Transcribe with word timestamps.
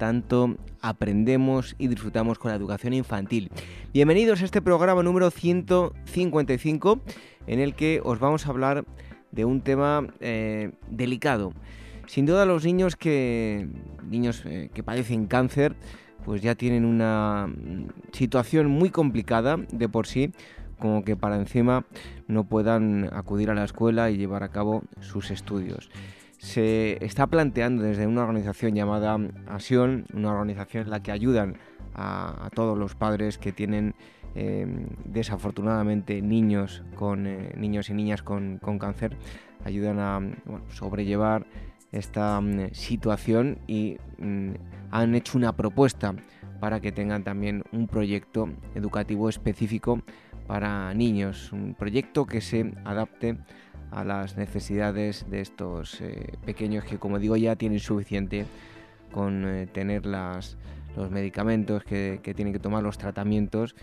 tanto 0.00 0.56
aprendemos 0.80 1.76
y 1.78 1.88
disfrutamos 1.88 2.38
con 2.38 2.50
la 2.50 2.56
educación 2.56 2.94
infantil. 2.94 3.50
Bienvenidos 3.92 4.40
a 4.40 4.46
este 4.46 4.62
programa 4.62 5.02
número 5.02 5.30
155 5.30 7.00
en 7.46 7.60
el 7.60 7.74
que 7.74 8.00
os 8.02 8.18
vamos 8.18 8.46
a 8.46 8.48
hablar 8.48 8.86
de 9.30 9.44
un 9.44 9.60
tema 9.60 10.06
eh, 10.20 10.72
delicado. 10.88 11.52
Sin 12.06 12.24
duda 12.24 12.46
los 12.46 12.64
niños 12.64 12.96
que, 12.96 13.68
niños, 14.08 14.42
eh, 14.46 14.70
que 14.72 14.82
padecen 14.82 15.26
cáncer 15.26 15.76
pues 16.24 16.40
ya 16.40 16.54
tienen 16.54 16.86
una 16.86 17.52
situación 18.12 18.68
muy 18.68 18.88
complicada 18.88 19.58
de 19.70 19.88
por 19.90 20.06
sí 20.06 20.32
como 20.78 21.04
que 21.04 21.14
para 21.14 21.36
encima 21.36 21.84
no 22.26 22.44
puedan 22.44 23.10
acudir 23.12 23.50
a 23.50 23.54
la 23.54 23.64
escuela 23.64 24.10
y 24.10 24.16
llevar 24.16 24.44
a 24.44 24.48
cabo 24.48 24.82
sus 25.00 25.30
estudios 25.30 25.90
se 26.40 27.04
está 27.04 27.26
planteando 27.26 27.82
desde 27.82 28.06
una 28.06 28.22
organización 28.22 28.74
llamada 28.74 29.18
ASION, 29.46 30.06
una 30.14 30.32
organización 30.32 30.84
en 30.84 30.90
la 30.90 31.02
que 31.02 31.12
ayudan 31.12 31.58
a, 31.94 32.48
todos 32.54 32.78
los 32.78 32.94
padres 32.94 33.36
que 33.36 33.52
tienen 33.52 33.94
eh, 34.34 34.66
desafortunadamente 35.04 36.22
niños 36.22 36.82
con 36.94 37.26
eh, 37.26 37.52
niños 37.56 37.90
y 37.90 37.94
niñas 37.94 38.22
con, 38.22 38.58
cáncer, 38.78 39.18
ayudan 39.64 39.98
a 39.98 40.20
sobrellevar 40.72 41.46
esta 41.92 42.40
mm, 42.40 42.72
situación 42.72 43.58
y 43.66 43.98
mm, 44.18 44.52
han 44.92 45.14
hecho 45.14 45.36
una 45.36 45.54
propuesta 45.54 46.14
para 46.58 46.80
que 46.80 46.90
tengan 46.90 47.22
también 47.22 47.64
un 47.70 47.86
proyecto 47.86 48.48
educativo 48.74 49.28
específico 49.28 50.00
para 50.50 50.92
niños, 50.94 51.52
un 51.52 51.74
proyecto 51.74 52.26
que 52.26 52.40
se 52.40 52.72
adapte 52.84 53.36
a 53.92 54.02
las 54.02 54.36
necesidades 54.36 55.24
de 55.30 55.42
estos 55.42 56.00
eh, 56.00 56.32
pequeños 56.44 56.82
que, 56.82 56.98
como 56.98 57.20
digo, 57.20 57.36
ya 57.36 57.54
tienen 57.54 57.78
suficiente 57.78 58.46
con 59.12 59.44
eh, 59.44 59.68
tener 59.68 60.06
las, 60.06 60.56
los 60.96 61.08
medicamentos 61.08 61.84
que, 61.84 62.18
tienen 62.34 62.52
que 62.52 62.58
tomar, 62.58 62.82
los 62.82 62.98
tratamientos. 62.98 63.76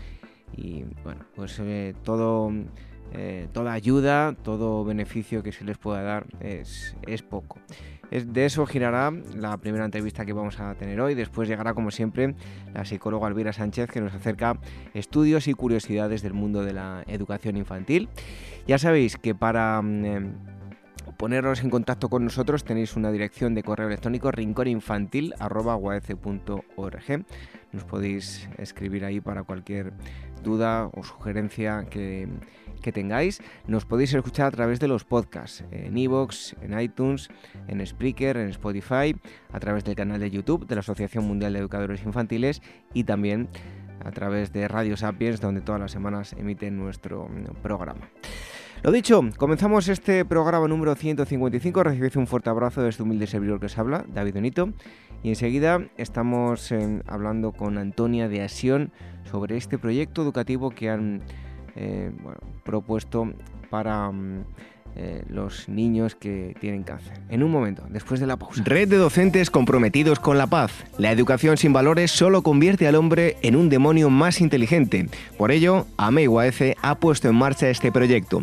Y 0.58 0.84
bueno, 1.04 1.24
pues 1.34 1.58
eh, 1.58 1.94
todo, 2.02 2.52
toda 3.52 3.72
ayuda, 3.72 4.34
todo 4.42 4.84
beneficio 4.84 5.42
que 5.42 5.52
se 5.52 5.64
les 5.64 5.78
pueda 5.78 6.02
dar 6.02 6.26
es, 6.40 6.96
es 7.06 7.22
poco. 7.22 7.58
De 8.10 8.46
eso 8.46 8.64
girará 8.64 9.12
la 9.36 9.58
primera 9.58 9.84
entrevista 9.84 10.24
que 10.24 10.32
vamos 10.32 10.58
a 10.60 10.74
tener 10.76 10.98
hoy. 11.00 11.14
Después 11.14 11.46
llegará, 11.46 11.74
como 11.74 11.90
siempre, 11.90 12.34
la 12.72 12.86
psicóloga 12.86 13.28
Elvira 13.28 13.52
Sánchez, 13.52 13.90
que 13.90 14.00
nos 14.00 14.14
acerca 14.14 14.58
estudios 14.94 15.46
y 15.46 15.52
curiosidades 15.52 16.22
del 16.22 16.32
mundo 16.32 16.64
de 16.64 16.72
la 16.72 17.04
educación 17.06 17.58
infantil. 17.58 18.08
Ya 18.66 18.78
sabéis 18.78 19.18
que 19.18 19.34
para 19.34 19.82
mm, 19.82 20.04
em, 20.06 20.32
poneros 21.18 21.62
en 21.62 21.68
contacto 21.68 22.08
con 22.08 22.24
nosotros 22.24 22.64
tenéis 22.64 22.96
una 22.96 23.12
dirección 23.12 23.54
de 23.54 23.62
correo 23.62 23.88
electrónico 23.88 24.30
rinconinfantil.org. 24.30 27.24
Nos 27.72 27.84
podéis 27.84 28.48
escribir 28.56 29.04
ahí 29.04 29.20
para 29.20 29.42
cualquier 29.42 29.92
duda 30.42 30.88
o 30.94 31.04
sugerencia 31.04 31.84
que 31.90 32.26
que 32.78 32.92
tengáis, 32.92 33.40
nos 33.66 33.84
podéis 33.84 34.14
escuchar 34.14 34.46
a 34.46 34.50
través 34.50 34.80
de 34.80 34.88
los 34.88 35.04
podcasts, 35.04 35.64
en 35.70 35.96
iVoox, 35.96 36.54
en 36.62 36.78
iTunes, 36.78 37.28
en 37.66 37.84
Spreaker, 37.86 38.36
en 38.36 38.48
Spotify, 38.50 39.14
a 39.52 39.60
través 39.60 39.84
del 39.84 39.94
canal 39.94 40.20
de 40.20 40.30
YouTube 40.30 40.66
de 40.66 40.74
la 40.74 40.80
Asociación 40.80 41.26
Mundial 41.26 41.52
de 41.52 41.60
Educadores 41.60 42.04
Infantiles 42.04 42.62
y 42.94 43.04
también 43.04 43.48
a 44.04 44.10
través 44.10 44.52
de 44.52 44.68
Radio 44.68 44.96
Sapiens, 44.96 45.40
donde 45.40 45.60
todas 45.60 45.80
las 45.80 45.92
semanas 45.92 46.32
emiten 46.34 46.78
nuestro 46.78 47.28
mm, 47.28 47.62
programa. 47.62 48.10
Lo 48.82 48.92
dicho, 48.92 49.20
comenzamos 49.36 49.88
este 49.88 50.24
programa 50.24 50.68
número 50.68 50.94
155. 50.94 51.82
Recibid 51.82 52.16
un 52.16 52.28
fuerte 52.28 52.48
abrazo 52.48 52.80
de 52.80 52.90
este 52.90 53.02
humilde 53.02 53.26
servidor 53.26 53.58
que 53.58 53.66
os 53.66 53.76
habla, 53.76 54.04
David 54.06 54.34
Benito. 54.34 54.72
Y 55.24 55.30
enseguida 55.30 55.88
estamos 55.96 56.70
eh, 56.70 57.02
hablando 57.06 57.50
con 57.50 57.76
Antonia 57.76 58.28
de 58.28 58.42
Asión 58.42 58.92
sobre 59.24 59.56
este 59.56 59.78
proyecto 59.78 60.22
educativo 60.22 60.70
que 60.70 60.90
han 60.90 61.22
eh, 61.80 62.10
propuesto 62.64 63.32
para 63.70 64.10
mm, 64.10 64.44
eh, 64.96 65.22
los 65.28 65.68
niños 65.68 66.16
que 66.16 66.56
tienen 66.60 66.82
cáncer. 66.82 67.12
En 67.28 67.44
un 67.44 67.52
momento, 67.52 67.84
después 67.88 68.18
de 68.18 68.26
la 68.26 68.36
pausa. 68.36 68.62
Red 68.64 68.88
de 68.88 68.96
docentes 68.96 69.48
comprometidos 69.48 70.18
con 70.18 70.38
la 70.38 70.48
paz. 70.48 70.72
La 70.98 71.12
educación 71.12 71.56
sin 71.56 71.72
valores 71.72 72.10
solo 72.10 72.42
convierte 72.42 72.88
al 72.88 72.96
hombre 72.96 73.36
en 73.42 73.54
un 73.54 73.68
demonio 73.68 74.10
más 74.10 74.40
inteligente. 74.40 75.08
Por 75.36 75.52
ello, 75.52 75.86
AMEIUAF 75.98 76.62
ha 76.82 76.96
puesto 76.96 77.28
en 77.28 77.36
marcha 77.36 77.70
este 77.70 77.92
proyecto 77.92 78.42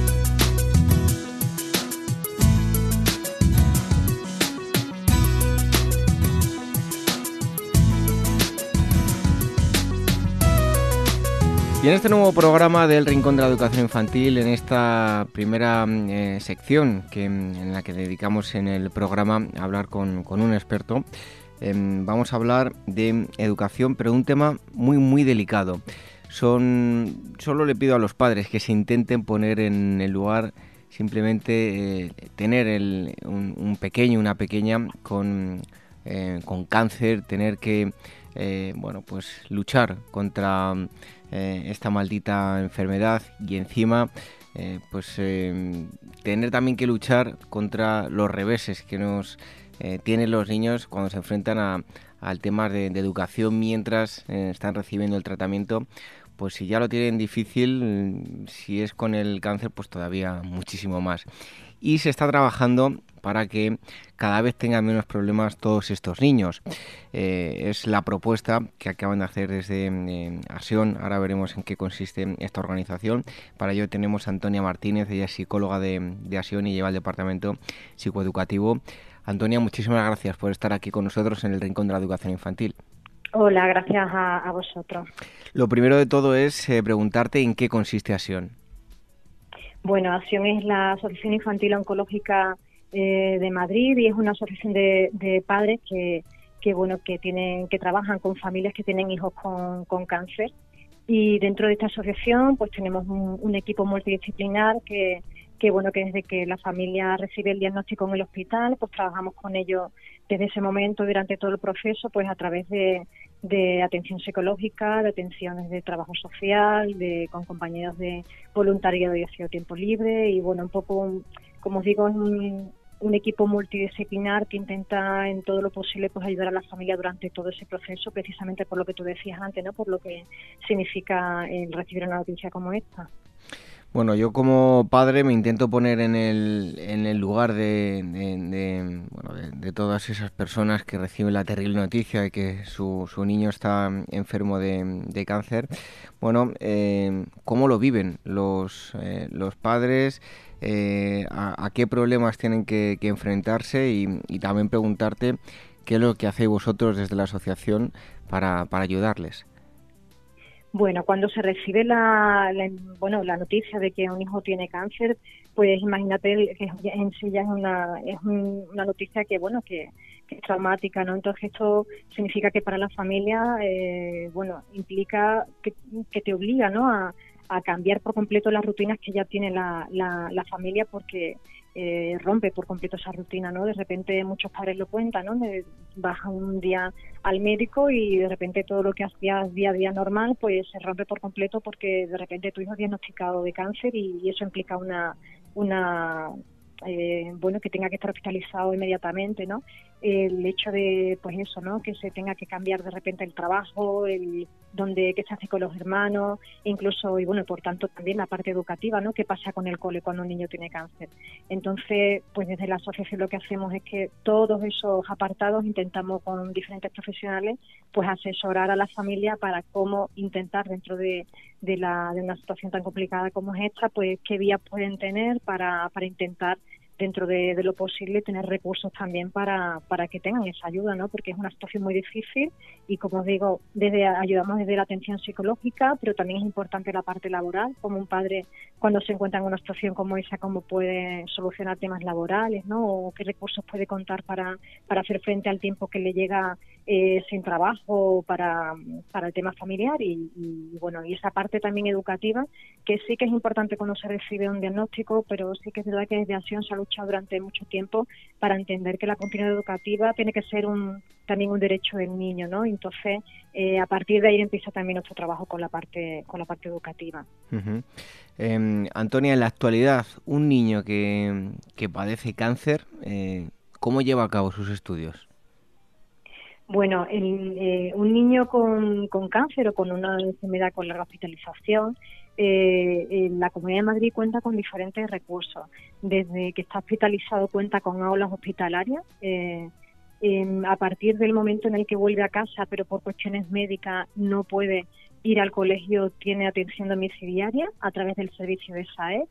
Y 11.83 11.87
en 11.87 11.95
este 11.95 12.09
nuevo 12.09 12.31
programa 12.31 12.85
del 12.85 13.07
Rincón 13.07 13.35
de 13.35 13.41
la 13.41 13.47
Educación 13.47 13.81
Infantil, 13.81 14.37
en 14.37 14.47
esta 14.49 15.25
primera 15.33 15.83
mm, 15.87 16.09
eh, 16.11 16.39
sección 16.39 17.03
que, 17.09 17.27
mm, 17.27 17.55
en 17.55 17.73
la 17.73 17.81
que 17.81 17.91
dedicamos 17.91 18.53
en 18.53 18.67
el 18.67 18.91
programa 18.91 19.47
a 19.57 19.63
hablar 19.63 19.87
con, 19.87 20.23
un 20.27 20.53
experto, 20.53 21.03
em, 21.59 22.05
vamos 22.05 22.33
a 22.33 22.35
hablar 22.35 22.73
de 22.85 23.27
educación, 23.39 23.95
pero 23.95 24.13
un 24.13 24.25
tema 24.25 24.59
muy, 24.73 24.99
muy 24.99 25.23
delicado. 25.23 25.81
Son, 26.29 27.33
solo 27.39 27.65
le 27.65 27.75
pido 27.75 27.95
a 27.95 27.99
los 27.99 28.13
padres 28.13 28.47
que 28.47 28.59
se 28.59 28.71
intenten 28.71 29.23
poner 29.23 29.59
en 29.59 30.01
el 30.01 30.11
lugar 30.11 30.53
simplemente 30.89 32.05
eh, 32.05 32.11
tener 32.35 32.67
un, 33.25 33.55
un, 33.57 33.75
pequeño, 33.75 34.19
una 34.19 34.35
pequeña 34.35 34.87
con, 35.01 35.63
eh, 36.05 36.41
con 36.45 36.65
cáncer, 36.65 37.23
tener 37.23 37.57
que 37.57 37.91
bueno, 38.75 39.01
pues 39.01 39.41
luchar 39.49 39.97
contra 40.09 40.73
eh, 41.31 41.63
esta 41.67 41.89
maldita 41.89 42.59
enfermedad 42.59 43.21
y 43.47 43.55
encima 43.55 44.09
eh, 44.53 44.79
pues 44.91 45.13
eh, 45.17 45.85
tener 46.23 46.51
también 46.51 46.75
que 46.75 46.85
luchar 46.85 47.37
contra 47.49 48.09
los 48.09 48.29
reveses 48.29 48.83
que 48.83 48.97
nos 48.97 49.37
tienen 50.03 50.29
los 50.29 50.47
niños 50.47 50.85
cuando 50.85 51.09
se 51.09 51.17
enfrentan 51.17 51.83
al 52.19 52.39
tema 52.39 52.69
de, 52.69 52.85
educación 52.85 53.57
mientras 53.57 54.23
están 54.29 54.75
recibiendo 54.75 55.17
el 55.17 55.23
tratamiento 55.23 55.87
pues 56.35 56.53
si 56.53 56.67
ya 56.67 56.79
lo 56.79 56.87
tienen 56.87 57.17
difícil, 57.17 58.45
si 58.47 58.81
es 58.81 58.93
con 58.93 59.13
el 59.13 59.41
cáncer, 59.41 59.69
pues 59.69 59.89
todavía 59.89 60.41
muchísimo 60.43 60.99
más. 60.99 61.25
Y 61.81 61.97
se 61.97 62.09
está 62.09 62.27
trabajando 62.29 63.01
para 63.21 63.47
que 63.47 63.77
cada 64.15 64.41
vez 64.41 64.55
tengan 64.55 64.85
menos 64.85 65.05
problemas 65.05 65.57
todos 65.57 65.91
estos 65.91 66.21
niños. 66.21 66.61
Eh, 67.13 67.63
es 67.65 67.87
la 67.87 68.01
propuesta 68.03 68.61
que 68.77 68.89
acaban 68.89 69.19
de 69.19 69.25
hacer 69.25 69.49
desde 69.49 69.87
eh, 69.87 70.39
Asión. 70.49 70.97
Ahora 71.01 71.19
veremos 71.19 71.57
en 71.57 71.63
qué 71.63 71.75
consiste 71.75 72.35
esta 72.39 72.61
organización. 72.61 73.23
Para 73.57 73.73
ello 73.73 73.89
tenemos 73.89 74.27
a 74.27 74.31
Antonia 74.31 74.61
Martínez, 74.61 75.09
ella 75.09 75.25
es 75.25 75.31
psicóloga 75.31 75.79
de, 75.79 76.15
de 76.21 76.37
Asión 76.37 76.67
y 76.67 76.73
lleva 76.73 76.89
el 76.89 76.93
departamento 76.93 77.57
psicoeducativo. 77.95 78.79
Antonia, 79.23 79.59
muchísimas 79.59 80.05
gracias 80.05 80.37
por 80.37 80.51
estar 80.51 80.73
aquí 80.73 80.89
con 80.89 81.03
nosotros 81.03 81.43
en 81.43 81.53
el 81.53 81.61
Rincón 81.61 81.87
de 81.87 81.93
la 81.93 81.99
Educación 81.99 82.31
Infantil. 82.31 82.75
Hola, 83.33 83.65
gracias 83.67 84.09
a, 84.11 84.51
vosotros. 84.51 85.07
Lo 85.53 85.69
primero 85.69 85.95
de 85.95 86.05
todo 86.05 86.35
es 86.35 86.67
eh, 86.69 86.83
preguntarte 86.83 87.41
en 87.41 87.55
qué 87.55 87.69
consiste 87.69 88.13
ASION. 88.13 88.60
Bueno, 89.83 90.13
ASION 90.13 90.45
es 90.45 90.63
la 90.63 90.93
Asociación 90.93 91.33
Infantil 91.33 91.73
Oncológica 91.73 92.55
eh, 92.91 93.37
de 93.39 93.51
Madrid 93.51 93.97
y 93.97 94.07
es 94.07 94.13
una 94.13 94.31
asociación 94.31 94.73
de, 94.73 95.43
padres 95.45 95.79
que, 95.89 96.23
bueno 96.73 96.99
que 97.03 97.17
tienen 97.17 97.67
que 97.67 97.79
trabajan 97.79 98.19
con 98.19 98.35
familias 98.35 98.73
que 98.75 98.83
tienen 98.83 99.09
hijos 99.09 99.33
con, 99.33 99.85
con 99.85 100.05
cáncer. 100.05 100.51
Y 101.07 101.39
dentro 101.39 101.67
de 101.67 101.73
esta 101.73 101.87
asociación 101.87 102.57
pues 102.57 102.69
tenemos 102.71 103.07
un, 103.07 103.55
equipo 103.55 103.83
multidisciplinar 103.85 104.77
que, 104.85 105.23
que 105.57 105.71
bueno 105.71 105.91
que 105.91 106.05
desde 106.05 106.23
que 106.23 106.45
la 106.45 106.57
familia 106.57 107.17
recibe 107.17 107.51
el 107.51 107.59
diagnóstico 107.59 108.07
en 108.07 108.13
el 108.13 108.21
hospital 108.21 108.77
pues 108.79 108.91
trabajamos 108.91 109.33
con 109.33 109.55
ellos 109.55 109.91
desde 110.29 110.45
ese 110.45 110.61
momento 110.61 111.05
durante 111.05 111.37
todo 111.37 111.51
el 111.51 111.57
proceso 111.57 112.09
pues 112.11 112.29
a 112.29 112.35
través 112.35 112.69
de, 112.69 113.07
de 113.41 113.81
atención 113.81 114.19
psicológica, 114.19 115.01
de 115.01 115.09
atenciones 115.09 115.69
de 115.69 115.81
trabajo 115.81 116.13
social, 116.15 116.97
de 116.97 117.27
con 117.31 117.45
compañeros 117.45 117.97
de 117.97 118.23
voluntariado 118.53 119.15
y 119.15 119.23
ocio 119.23 119.49
tiempo 119.49 119.75
libre 119.75 120.29
y 120.29 120.39
bueno 120.41 120.63
un 120.63 120.69
poco 120.69 121.21
como 121.59 121.79
os 121.79 121.85
digo 121.85 122.07
es 122.07 122.15
un, 122.15 122.71
un 123.01 123.15
equipo 123.15 123.47
multidisciplinar 123.47 124.47
que 124.47 124.57
intenta 124.57 125.27
en 125.27 125.41
todo 125.41 125.61
lo 125.61 125.71
posible 125.71 126.09
pues 126.09 126.25
ayudar 126.25 126.49
a 126.49 126.51
la 126.51 126.61
familia 126.61 126.95
durante 126.95 127.29
todo 127.31 127.49
ese 127.49 127.65
proceso, 127.65 128.11
precisamente 128.11 128.65
por 128.65 128.77
lo 128.77 128.85
que 128.85 128.93
tú 128.93 129.03
decías 129.03 129.41
antes, 129.41 129.63
¿no? 129.63 129.73
por 129.73 129.87
lo 129.87 129.97
que 129.99 130.25
significa 130.67 131.47
el 131.49 131.71
recibir 131.71 132.03
una 132.03 132.17
noticia 132.17 132.49
como 132.51 132.73
esta. 132.73 133.09
Bueno, 133.93 134.15
yo 134.15 134.31
como 134.31 134.87
padre 134.89 135.25
me 135.25 135.33
intento 135.33 135.69
poner 135.69 135.99
en 135.99 136.15
el, 136.15 136.75
en 136.79 137.05
el 137.05 137.17
lugar 137.17 137.51
de, 137.51 138.01
bueno, 139.09 139.33
de, 139.33 139.71
todas 139.73 140.09
esas 140.09 140.31
personas 140.31 140.85
que 140.85 140.97
reciben 140.97 141.33
la 141.33 141.43
terrible 141.43 141.75
noticia 141.75 142.21
de 142.21 142.31
que 142.31 142.63
su, 142.65 143.09
su 143.13 143.25
niño 143.25 143.49
está 143.49 143.91
enfermo 144.09 144.59
de, 144.59 145.25
cáncer. 145.27 145.67
Bueno, 146.21 146.53
eh, 146.61 147.25
¿cómo 147.43 147.67
lo 147.67 147.79
viven 147.79 148.19
los, 148.23 148.93
eh, 149.01 149.27
los 149.29 149.57
padres? 149.57 150.21
Eh, 150.61 151.25
a, 151.29 151.69
qué 151.73 151.85
problemas 151.85 152.37
tienen 152.37 152.63
que, 152.63 152.97
enfrentarse 153.01 153.89
y, 153.89 154.39
también 154.39 154.69
preguntarte 154.69 155.35
qué 155.83 155.95
es 155.95 156.01
lo 156.01 156.15
que 156.15 156.27
hacéis 156.27 156.47
vosotros 156.47 156.95
desde 156.95 157.17
la 157.17 157.23
asociación 157.23 157.91
para, 158.29 158.63
para 158.65 158.85
ayudarles. 158.85 159.45
Bueno, 160.73 161.03
cuando 161.03 161.27
se 161.27 161.41
recibe 161.41 161.83
la, 161.83 162.51
bueno 162.99 163.23
la 163.23 163.35
noticia 163.37 163.77
de 163.79 163.91
que 163.91 164.09
un 164.09 164.21
hijo 164.21 164.41
tiene 164.41 164.69
cáncer, 164.69 165.17
pues 165.53 165.81
imagínate 165.81 166.55
que 166.57 166.69
en 166.83 167.11
sí 167.11 167.29
ya 167.29 167.41
es 167.41 167.47
una 167.47 167.99
es 168.05 168.21
una 168.23 168.85
noticia 168.85 169.25
que 169.25 169.37
bueno 169.37 169.61
que, 169.61 169.89
es 170.29 170.41
traumática, 170.41 171.03
¿no? 171.03 171.15
Entonces 171.15 171.43
esto 171.43 171.85
significa 172.15 172.51
que 172.51 172.61
para 172.61 172.77
la 172.77 172.87
familia, 172.87 173.57
eh, 173.61 174.29
bueno, 174.33 174.63
implica 174.73 175.45
que, 175.61 175.73
que 176.09 176.21
te 176.21 176.33
obliga, 176.33 176.69
¿no? 176.69 176.89
A, 176.89 177.13
a 177.51 177.61
cambiar 177.61 177.99
por 177.99 178.13
completo 178.13 178.49
las 178.49 178.63
rutinas 178.63 178.97
que 178.99 179.11
ya 179.11 179.25
tiene 179.25 179.51
la, 179.51 179.85
la, 179.91 180.45
familia 180.49 180.85
porque 180.89 181.35
eh, 181.73 182.17
rompe 182.21 182.51
por 182.51 182.65
completo 182.65 182.97
esa 182.97 183.11
rutina, 183.11 183.51
¿no? 183.51 183.65
De 183.65 183.73
repente 183.73 184.23
muchos 184.23 184.51
padres 184.51 184.77
lo 184.77 184.87
cuentan, 184.87 185.25
¿no? 185.25 185.39
baja 185.95 186.29
un 186.29 186.59
día 186.59 186.93
al 187.23 187.39
médico 187.39 187.89
y 187.89 188.17
de 188.17 188.27
repente 188.27 188.63
todo 188.63 188.83
lo 188.83 188.93
que 188.93 189.03
hacías 189.03 189.53
día 189.53 189.69
a 189.69 189.73
día 189.73 189.91
normal 189.91 190.37
pues 190.39 190.67
se 190.71 190.79
rompe 190.79 191.05
por 191.05 191.19
completo 191.19 191.61
porque 191.61 192.07
de 192.07 192.17
repente 192.17 192.51
tu 192.51 192.61
hijo 192.61 192.71
es 192.73 192.77
diagnosticado 192.77 193.43
de 193.43 193.53
cáncer 193.53 193.95
y, 193.95 194.19
y 194.23 194.29
eso 194.29 194.43
implica 194.43 194.77
una, 194.77 195.15
una 195.53 196.29
eh, 196.85 197.31
bueno 197.35 197.59
que 197.59 197.69
tenga 197.69 197.89
que 197.89 197.95
estar 197.95 198.09
hospitalizado 198.09 198.73
inmediatamente 198.73 199.45
no 199.45 199.63
el 200.01 200.45
hecho 200.45 200.71
de 200.71 201.19
pues 201.21 201.37
eso 201.37 201.61
no 201.61 201.81
que 201.81 201.93
se 201.93 202.09
tenga 202.09 202.33
que 202.33 202.47
cambiar 202.47 202.83
de 202.83 202.89
repente 202.89 203.23
el 203.23 203.33
trabajo 203.33 204.07
el 204.07 204.47
donde 204.73 205.13
qué 205.15 205.23
se 205.23 205.33
hace 205.33 205.47
con 205.47 205.61
los 205.61 205.75
hermanos 205.75 206.39
incluso 206.63 207.19
y 207.19 207.25
bueno 207.25 207.45
por 207.45 207.61
tanto 207.61 207.87
también 207.87 208.17
la 208.17 208.25
parte 208.25 208.49
educativa 208.49 208.99
no 208.99 209.13
qué 209.13 209.25
pasa 209.25 209.53
con 209.53 209.67
el 209.67 209.77
cole 209.77 210.01
cuando 210.01 210.23
un 210.23 210.29
niño 210.29 210.47
tiene 210.47 210.71
cáncer 210.71 211.09
entonces 211.49 212.23
pues 212.33 212.47
desde 212.47 212.67
la 212.67 212.75
asociación 212.75 213.19
lo 213.19 213.29
que 213.29 213.37
hacemos 213.37 213.73
es 213.73 213.83
que 213.83 214.09
todos 214.23 214.63
esos 214.63 215.05
apartados 215.07 215.65
intentamos 215.65 216.23
con 216.23 216.51
diferentes 216.51 216.91
profesionales 216.91 217.59
pues 217.91 218.09
asesorar 218.09 218.71
a 218.71 218.75
la 218.75 218.87
familia 218.87 219.37
para 219.37 219.61
cómo 219.71 220.09
intentar 220.15 220.67
dentro 220.67 220.97
de, 220.97 221.27
de, 221.61 221.77
la, 221.77 222.11
de 222.15 222.21
una 222.21 222.37
situación 222.37 222.71
tan 222.71 222.81
complicada 222.81 223.29
como 223.29 223.53
es 223.53 223.65
esta 223.65 223.89
pues 223.89 224.19
qué 224.27 224.39
vías 224.39 224.61
pueden 224.67 224.97
tener 224.97 225.39
para, 225.41 225.89
para 225.93 226.05
intentar 226.07 226.57
dentro 227.01 227.25
de, 227.25 227.55
lo 227.63 227.73
posible 227.73 228.21
tener 228.21 228.45
recursos 228.45 228.91
también 228.93 229.31
para, 229.31 229.81
para 229.87 230.07
que 230.07 230.19
tengan 230.19 230.47
esa 230.47 230.67
ayuda, 230.67 230.95
¿no? 230.95 231.07
Porque 231.07 231.31
es 231.31 231.37
una 231.37 231.49
situación 231.49 231.83
muy 231.83 231.93
difícil 231.93 232.51
y 232.87 232.97
como 232.97 233.19
os 233.19 233.25
digo, 233.25 233.59
desde 233.73 234.05
ayudamos 234.05 234.59
desde 234.59 234.75
la 234.75 234.83
atención 234.83 235.19
psicológica, 235.19 235.97
pero 235.99 236.13
también 236.13 236.39
es 236.39 236.45
importante 236.45 236.93
la 236.93 237.01
parte 237.01 237.29
laboral, 237.29 237.75
como 237.81 237.97
un 237.97 238.07
padre 238.07 238.45
cuando 238.79 239.01
se 239.01 239.13
encuentra 239.13 239.39
en 239.39 239.47
una 239.47 239.57
situación 239.57 239.93
como 239.93 240.15
esa, 240.17 240.37
cómo 240.37 240.61
puede 240.61 241.25
solucionar 241.27 241.77
temas 241.77 242.03
laborales, 242.03 242.65
¿no? 242.65 242.85
O 242.85 243.11
qué 243.11 243.23
recursos 243.23 243.65
puede 243.65 243.87
contar 243.87 244.23
para, 244.23 244.57
para 244.87 245.01
hacer 245.01 245.19
frente 245.21 245.49
al 245.49 245.59
tiempo 245.59 245.87
que 245.87 245.99
le 245.99 246.13
llega 246.13 246.57
eh, 246.87 247.23
sin 247.29 247.43
trabajo 247.43 248.23
para, 248.27 248.73
para 249.11 249.27
el 249.27 249.33
tema 249.33 249.53
familiar 249.53 250.01
y, 250.01 250.31
y, 250.35 250.77
bueno, 250.79 251.05
y 251.05 251.13
esa 251.13 251.31
parte 251.31 251.59
también 251.59 251.87
educativa, 251.87 252.45
que 252.85 252.97
sí 253.07 253.17
que 253.17 253.25
es 253.25 253.31
importante 253.31 253.77
cuando 253.77 253.95
se 253.95 254.07
recibe 254.07 254.49
un 254.49 254.61
diagnóstico, 254.61 255.23
pero 255.27 255.53
sí 255.55 255.71
que 255.71 255.81
es 255.81 255.85
verdad 255.85 256.07
que 256.07 256.17
desde 256.17 256.33
Acción 256.33 256.63
Salud 256.63 256.87
durante 257.05 257.39
mucho 257.39 257.65
tiempo 257.65 258.07
para 258.39 258.55
entender 258.55 258.97
que 258.97 259.07
la 259.07 259.15
continuidad 259.15 259.53
educativa 259.53 260.13
tiene 260.13 260.33
que 260.33 260.41
ser 260.43 260.65
un, 260.65 261.01
también 261.25 261.51
un 261.51 261.59
derecho 261.59 261.97
del 261.97 262.17
niño, 262.17 262.47
¿no? 262.47 262.65
Entonces, 262.65 263.23
eh, 263.53 263.79
a 263.79 263.85
partir 263.85 264.21
de 264.21 264.29
ahí 264.29 264.41
empieza 264.41 264.71
también 264.71 264.95
nuestro 264.95 265.15
trabajo 265.15 265.45
con 265.45 265.61
la 265.61 265.69
parte, 265.69 266.23
con 266.27 266.39
la 266.39 266.45
parte 266.45 266.69
educativa. 266.69 267.25
Em, 268.37 268.87
Antonia, 268.93 269.33
en 269.33 269.39
la 269.39 269.47
actualidad, 269.47 270.05
un 270.25 270.47
niño 270.47 270.83
que, 270.83 271.51
que 271.75 271.89
padece 271.89 272.33
cáncer, 272.33 272.85
eh, 273.03 273.49
¿cómo 273.79 274.01
lleva 274.01 274.23
a 274.23 274.29
cabo 274.29 274.51
sus 274.51 274.69
estudios? 274.69 275.30
Bueno, 276.71 277.05
eh, 277.09 277.91
un 277.95 278.13
niño 278.13 278.47
con, 278.47 279.09
cáncer 279.29 279.67
o 279.67 279.73
con 279.73 279.91
una 279.91 280.17
enfermedad 280.21 280.71
con 280.73 280.87
larga 280.87 281.03
hospitalización 281.03 281.97
eh, 282.37 283.29
la 283.29 283.49
Comunidad 283.49 283.79
de 283.79 283.85
Madrid 283.87 284.13
cuenta 284.15 284.39
con 284.39 284.55
diferentes 284.55 285.09
recursos. 285.09 285.63
Desde 286.01 286.53
que 286.53 286.61
está 286.61 286.79
hospitalizado 286.79 287.49
cuenta 287.49 287.81
con 287.81 288.01
aulas 288.01 288.31
hospitalarias. 288.31 289.03
Eh, 289.21 289.69
a 290.65 290.75
partir 290.77 291.17
del 291.17 291.33
momento 291.33 291.67
en 291.67 291.75
el 291.75 291.85
que 291.85 291.97
vuelve 291.97 292.23
a 292.23 292.29
casa, 292.29 292.65
pero 292.69 292.85
por 292.85 293.01
cuestiones 293.01 293.49
médicas 293.49 294.07
no 294.15 294.45
puede 294.45 294.85
ir 295.23 295.41
al 295.41 295.51
colegio, 295.51 296.11
tiene 296.19 296.47
atención 296.47 296.87
domiciliaria 296.87 297.67
a 297.81 297.91
través 297.91 298.15
del 298.15 298.29
servicio 298.31 298.75
de 298.75 298.85
SAE. 298.95 299.25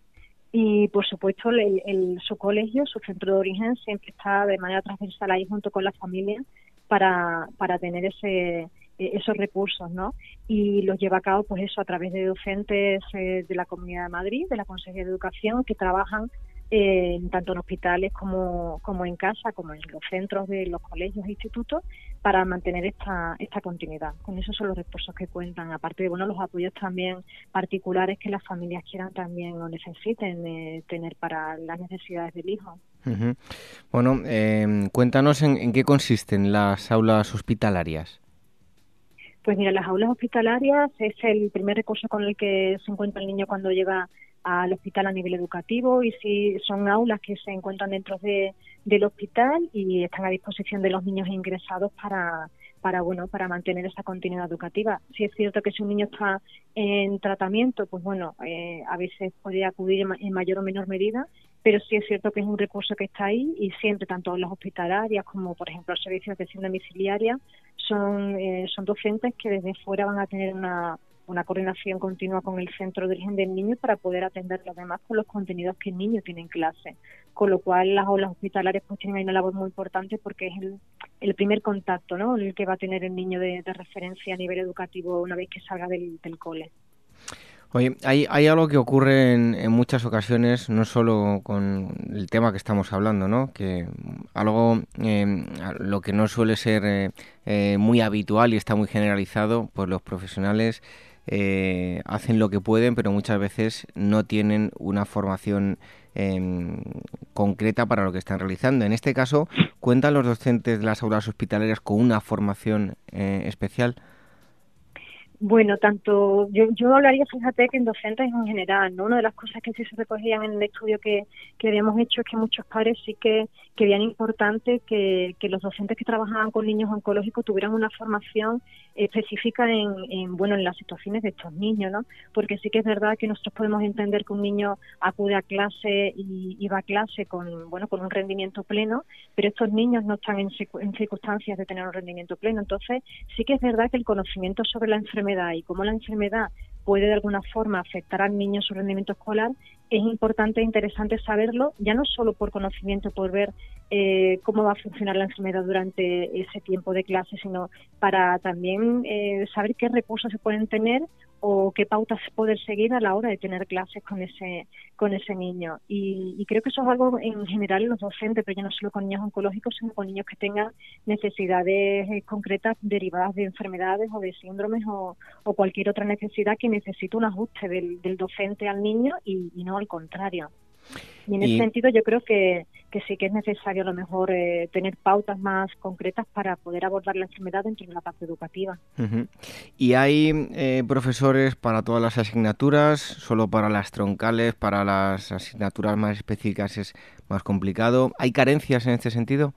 Y, 0.53 0.89
por 0.89 1.07
supuesto, 1.07 1.49
el, 1.51 2.19
su 2.21 2.37
colegio, 2.37 2.85
su 2.85 2.99
centro 2.99 3.35
de 3.35 3.39
origen, 3.39 3.77
siempre 3.77 4.11
está 4.11 4.45
de 4.45 4.59
manera 4.59 4.83
transversal 4.83 5.31
ahí 5.31 5.47
junto 5.47 5.71
con 5.71 5.85
la 5.85 5.93
familia 5.93 6.43
para, 6.91 7.47
para 7.57 7.79
tener 7.79 8.05
ese, 8.05 8.63
eh, 8.63 8.69
esos 8.99 9.37
recursos, 9.37 9.89
¿no? 9.93 10.15
Y 10.49 10.83
los 10.83 10.99
lleva 10.99 11.19
a 11.19 11.21
cabo, 11.21 11.45
pues 11.45 11.63
eso, 11.63 11.81
a 11.81 11.85
través 11.85 12.13
de 12.13 12.25
docentes 12.25 13.01
eh, 13.15 13.45
de 13.49 13.55
la 13.55 13.65
Comunidad 13.65 14.03
de 14.07 14.09
Madrid, 14.09 14.47
de 14.51 14.57
la 14.57 14.65
Consejería 14.65 15.05
de 15.05 15.11
Educación, 15.11 15.63
que 15.63 15.77
trabajan 15.77 16.33
eh, 16.71 17.21
tanto 17.31 17.53
en 17.53 17.59
hospitales 17.59 18.13
como, 18.13 18.79
como 18.83 19.05
en 19.05 19.17
casa, 19.17 19.53
como 19.53 19.75
en 19.75 19.81
los 19.91 20.03
centros 20.09 20.49
de 20.49 20.67
los 20.67 20.81
colegios 20.81 21.27
e 21.27 21.31
institutos, 21.31 21.83
para 22.23 22.45
mantener 22.45 22.87
esta, 22.87 23.37
esta 23.39 23.61
continuidad. 23.61 24.15
Con 24.23 24.39
esos 24.39 24.57
son 24.57 24.69
los 24.69 24.77
recursos 24.77 25.15
que 25.15 25.27
cuentan, 25.27 25.73
aparte 25.73 26.03
de 26.03 26.09
bueno, 26.09 26.27
los 26.27 26.39
apoyos 26.39 26.73
también 26.75 27.25
particulares 27.51 28.19
que 28.19 28.31
las 28.31 28.45
familias 28.45 28.85
quieran 28.89 29.13
también 29.13 29.61
o 29.61 29.69
necesiten 29.69 30.83
tener 30.87 31.17
para 31.17 31.57
las 31.59 31.81
necesidades 31.81 32.35
del 32.35 32.49
hijo. 32.51 32.79
Bueno, 33.91 34.21
cuéntanos 34.93 35.43
en 35.43 35.73
qué 35.73 35.85
consisten 35.85 36.53
las 36.53 36.93
aulas 36.93 37.35
hospitalarias. 37.35 38.21
Pues 39.43 39.57
mira, 39.57 39.73
las 39.73 39.87
aulas 39.87 40.11
hospitalarias 40.11 40.91
es 40.99 41.15
el 41.23 41.51
primer 41.51 41.77
recurso 41.77 42.09
con 42.09 42.23
el 42.23 42.37
que 42.37 42.77
se 42.85 42.93
encuentra 42.93 43.23
el 43.23 43.27
niño 43.27 43.47
cuando 43.47 43.71
llega 43.71 44.09
al 44.43 44.73
hospital 44.73 45.07
a 45.07 45.13
nivel 45.13 45.35
educativo 45.35 46.03
y 46.03 46.13
si 46.23 46.59
son 46.67 46.89
aulas 46.89 47.21
que 47.21 47.37
se 47.37 47.51
encuentran 47.51 47.91
dentro 47.91 48.19
de, 48.19 48.55
del 48.85 49.05
hospital 49.05 49.69
y 49.73 50.05
están 50.05 50.25
a 50.25 50.31
disposición 50.31 50.83
de 50.83 50.91
los 50.91 51.05
niños 51.05 51.29
ingresados 51.29 51.93
para 51.93 52.49
para 52.81 53.03
bueno 53.03 53.29
para 53.29 53.49
mantener 53.49 53.87
esa 53.87 54.03
continuidad 54.03 54.47
educativa. 54.47 55.01
Si 55.15 55.25
es 55.25 55.33
cierto 55.35 55.61
que 55.63 55.71
si 55.71 55.83
un 55.83 55.91
niño 55.91 56.07
está 56.11 56.41
en 56.75 57.19
tratamiento, 57.21 57.87
pues 57.87 58.03
bueno, 58.03 58.35
eh, 58.45 58.83
a 58.89 58.97
veces 58.97 59.33
puede 59.43 59.65
acudir 59.65 60.07
en 60.19 60.33
mayor 60.33 60.59
o 60.59 60.63
menor 60.63 60.89
medida, 60.89 61.27
pero 61.63 61.79
sí 61.81 61.97
es 61.97 62.07
cierto 62.07 62.31
que 62.31 62.41
es 62.41 62.47
un 62.47 62.59
recurso 62.59 62.95
que 62.97 63.05
está 63.05 63.27
ahí 63.27 63.55
y 63.59 63.71
siempre 63.73 64.07
tanto 64.07 64.37
las 64.37 64.51
hospitalarias 64.51 65.25
como 65.25 65.55
por 65.55 65.69
ejemplo 65.69 65.95
los 65.95 66.03
servicios 66.03 66.37
de 66.39 66.45
atención 66.45 66.63
domiciliaria 66.63 67.39
son 67.77 68.39
eh, 68.39 68.67
son 68.75 68.85
docentes 68.85 69.35
que 69.37 69.51
desde 69.51 69.75
fuera 69.85 70.07
van 70.07 70.19
a 70.19 70.27
tener 70.27 70.55
una 70.55 70.99
una 71.31 71.45
coordinación 71.45 71.99
continua 71.99 72.41
con 72.43 72.59
el 72.59 72.69
centro 72.77 73.07
de 73.07 73.15
origen 73.15 73.37
del 73.37 73.55
niño 73.55 73.77
para 73.77 73.97
poder 73.97 74.25
atender 74.25 74.61
los 74.67 74.75
demás 74.75 75.01
con 75.07 75.17
los 75.17 75.27
contenidos 75.27 75.77
que 75.77 75.91
el 75.91 75.97
niño 75.97 76.21
tiene 76.25 76.43
en 76.43 76.49
clase. 76.49 76.97
Con 77.33 77.51
lo 77.51 77.61
cual 77.61 77.95
las 77.95 78.07
aulas 78.07 78.33
hospitalarias 78.33 78.83
pues 78.87 78.99
tienen 78.99 79.23
una 79.23 79.33
labor 79.33 79.55
muy 79.55 79.69
importante 79.69 80.19
porque 80.19 80.49
es 80.49 80.55
el, 81.21 81.35
primer 81.35 81.63
contacto 81.63 82.19
¿no? 82.19 82.37
el 82.37 82.55
que 82.55 82.67
va 82.67 82.75
a 82.75 82.77
tener 82.77 83.05
el 83.05 83.15
niño 83.15 83.39
de, 83.39 83.63
referencia 83.65 84.35
a 84.35 84.37
nivel 84.37 84.59
educativo 84.59 85.23
una 85.23 85.37
vez 85.37 85.49
que 85.49 85.61
salga 85.61 85.87
del, 85.87 86.19
del 86.23 86.39
cole. 86.39 86.71
Oye, 87.73 87.97
hay, 88.03 88.27
hay 88.29 88.49
algo 88.49 88.67
que 88.67 88.77
ocurre 88.77 89.35
en, 89.35 89.71
muchas 89.71 90.05
ocasiones, 90.05 90.69
no 90.69 90.85
solo 90.85 91.41
con 91.45 91.95
el 92.13 92.27
tema 92.29 92.51
que 92.51 92.57
estamos 92.57 92.93
hablando, 92.93 93.29
¿no? 93.29 93.53
Que 93.53 93.87
algo, 94.35 94.81
eh, 95.01 95.47
lo 95.79 96.01
que 96.01 96.13
no 96.13 96.27
suele 96.27 96.57
ser 96.57 96.85
eh, 96.85 97.11
eh, 97.47 97.77
muy 97.79 98.01
habitual 98.01 98.53
y 98.53 98.57
está 98.57 98.75
muy 98.75 98.89
generalizado, 98.89 99.71
pues 99.73 99.89
los 99.89 100.03
profesionales 100.03 100.83
hacen 102.05 102.39
lo 102.39 102.51
que 102.51 102.61
pueden, 102.61 102.95
pero 102.95 103.13
muchas 103.13 103.39
veces 103.39 103.87
no 103.95 104.25
tienen 104.25 104.73
una 104.79 105.05
formación 105.05 105.79
em, 106.15 106.83
concreta 107.35 107.87
para 107.87 108.05
lo 108.05 108.13
que 108.13 108.19
están 108.19 108.39
realizando. 108.39 108.85
En 108.85 108.93
este 108.93 109.15
caso, 109.15 109.49
¿cuentan 109.79 110.15
los 110.15 110.27
docentes 110.27 110.81
de 110.81 110.85
las 110.85 111.03
aulas 111.03 111.29
hospitalarias 111.29 111.81
con 111.81 112.01
una 112.01 112.21
formación 112.21 112.97
especial? 113.13 113.97
Bueno, 115.43 115.79
tanto 115.79 116.49
yo, 116.53 116.67
yo 116.75 116.95
hablaría, 116.95 117.25
fíjate, 117.25 117.67
que 117.69 117.79
en 117.79 117.87
docentes 117.87 118.27
en 118.31 118.47
general, 118.47 118.95
¿no? 118.95 119.05
Una 119.07 119.17
de 119.17 119.23
las 119.23 119.33
cosas 119.35 119.63
que 119.63 119.73
sí 119.73 119.87
se 119.87 119.97
recogían 119.97 120.45
en 120.45 120.53
el 120.53 120.63
estudio 120.65 120.99
que, 120.99 121.23
que 121.59 121.69
habíamos 121.69 121.99
hecho 121.99 122.21
es 122.21 122.27
que 122.31 122.37
muchos 122.37 122.67
padres 122.67 122.99
sí 123.07 123.17
que, 123.19 123.47
que 123.75 123.85
veían 123.85 124.03
importante 124.03 124.83
que, 124.87 125.35
que 125.41 125.49
los 125.49 125.63
docentes 125.63 125.97
que 125.97 126.05
trabajaban 126.05 126.51
con 126.51 126.67
niños 126.67 126.91
oncológicos 126.93 127.43
tuvieran 127.47 127.73
una 127.73 127.89
formación 127.89 128.61
específica 128.95 129.65
en, 129.67 130.37
bueno 130.37 130.57
en 130.57 130.65
las 130.65 130.77
situaciones 130.77 131.23
de 131.23 131.31
estos 131.31 131.55
niños, 131.55 131.91
¿no? 131.91 132.05
Porque 132.35 132.59
sí 132.59 132.69
que 132.69 132.81
es 132.81 132.85
verdad 132.85 133.17
que 133.19 133.27
nosotros 133.27 133.55
podemos 133.55 133.83
entender 133.83 134.27
que 134.27 134.35
un 134.35 134.43
niño 134.43 134.77
acude 135.01 135.37
a 135.37 135.43
clase 135.43 136.13
y, 136.17 136.69
va 136.69 136.79
a 136.79 136.83
clase 136.83 137.25
con 137.25 137.71
bueno 137.71 137.89
con 137.89 138.01
un 138.03 138.11
rendimiento 138.11 138.63
pleno, 138.63 139.05
pero 139.35 139.49
estos 139.49 139.73
niños 139.73 140.05
no 140.05 140.15
están 140.15 140.39
en, 140.39 140.51
en 140.81 140.93
circunstancias 140.93 141.57
de 141.57 141.65
tener 141.65 141.87
un 141.87 141.95
rendimiento 141.95 142.37
pleno. 142.37 142.61
Entonces 142.61 143.03
sí 143.37 143.45
que 143.45 143.55
es 143.55 143.61
verdad 143.61 143.91
que 143.91 143.97
el 143.97 144.05
conocimiento 144.05 144.63
sobre 144.65 144.91
la 144.91 144.97
enfermedad 144.97 145.30
y 145.55 145.63
cómo 145.63 145.85
la 145.85 145.93
enfermedad 145.93 146.49
puede 146.85 147.07
de 147.07 147.15
alguna 147.15 147.41
forma 147.53 147.81
afectar 147.81 148.23
al 148.23 148.37
niño 148.37 148.63
su 148.63 148.75
rendimiento 148.75 149.13
escolar, 149.13 149.51
es 149.91 150.03
importante 150.03 150.61
e 150.61 150.65
interesante 150.65 151.19
saberlo, 151.19 151.73
ya 151.79 151.95
no 151.95 152.05
solo 152.05 152.33
por 152.33 152.51
conocimiento, 152.51 153.11
por 153.11 153.31
ver 153.33 153.53
eh, 153.91 154.39
cómo 154.45 154.63
va 154.63 154.73
a 154.73 154.83
funcionar 154.83 155.17
la 155.17 155.25
enfermedad 155.25 155.65
durante 155.65 156.41
ese 156.41 156.61
tiempo 156.61 156.93
de 156.93 157.05
clase, 157.05 157.37
sino 157.43 157.71
para 157.99 158.39
también 158.39 159.03
eh, 159.05 159.47
saber 159.53 159.75
qué 159.75 159.89
recursos 159.89 160.31
se 160.31 160.39
pueden 160.39 160.69
tener 160.69 161.03
o 161.41 161.73
qué 161.73 161.87
pautas 161.87 162.21
poder 162.35 162.59
seguir 162.61 162.93
a 162.93 163.01
la 163.01 163.15
hora 163.15 163.31
de 163.31 163.39
tener 163.39 163.67
clases 163.67 164.03
con 164.05 164.23
ese 164.23 164.67
con 164.97 165.15
ese 165.15 165.35
niño. 165.35 165.79
Y, 165.89 166.45
creo 166.47 166.63
que 166.63 166.71
eso 166.71 166.83
es 166.83 166.89
algo 166.89 167.19
en 167.21 167.47
general 167.47 167.83
en 167.83 167.91
los 167.91 168.01
docentes 168.01 168.45
pero 168.45 168.57
ya 168.57 168.63
no 168.63 168.71
solo 168.71 168.91
con 168.91 169.05
niños 169.09 169.23
oncológicos 169.23 169.77
sino 169.79 169.93
con 169.93 170.07
niños 170.07 170.27
que 170.27 170.37
tengan 170.37 170.73
necesidades 171.07 172.11
eh, 172.11 172.23
concretas 172.27 172.77
derivadas 172.81 173.35
de 173.35 173.45
enfermedades 173.45 174.11
o 174.13 174.21
de 174.21 174.33
síndromes 174.35 174.83
o, 174.87 175.17
cualquier 175.55 175.91
otra 175.91 176.05
necesidad 176.05 176.57
que 176.59 176.69
necesite 176.69 177.17
un 177.17 177.25
ajuste 177.25 177.69
del, 177.69 178.17
docente 178.17 178.69
al 178.69 178.83
niño 178.83 179.15
y 179.25 179.65
no 179.65 179.77
al 179.77 179.87
contrario 179.87 180.51
y 181.27 181.35
en 181.35 181.43
ese 181.43 181.59
sentido 181.59 181.91
yo 181.91 182.03
creo 182.03 182.21
que, 182.23 182.67
que, 182.91 183.01
sí 183.03 183.17
que 183.17 183.27
es 183.27 183.33
necesario 183.33 183.83
a 183.83 183.87
lo 183.87 183.95
mejor 183.95 184.31
eh, 184.33 184.69
tener 184.73 184.97
pautas 184.97 185.39
más 185.39 185.71
concretas 185.79 186.27
para 186.33 186.57
poder 186.57 186.85
abordar 186.85 187.17
la 187.17 187.27
enfermedad 187.27 187.65
dentro 187.65 187.87
de 187.87 187.95
la 187.95 188.01
parte 188.01 188.25
educativa. 188.25 188.79
¿Y 189.79 189.95
hay 189.95 190.49
eh, 190.55 190.83
profesores 190.87 191.55
para 191.55 191.83
todas 191.83 192.03
las 192.03 192.19
asignaturas, 192.19 193.01
solo 193.01 193.49
para 193.49 193.69
las 193.69 193.91
troncales, 193.91 194.55
para 194.55 194.85
las 194.85 195.31
asignaturas 195.31 195.97
más 195.97 196.17
específicas 196.17 196.79
es 196.79 196.95
más 197.29 197.43
complicado? 197.43 198.13
¿Hay 198.19 198.33
carencias 198.33 198.87
en 198.87 198.95
este 198.95 199.11
sentido? 199.11 199.55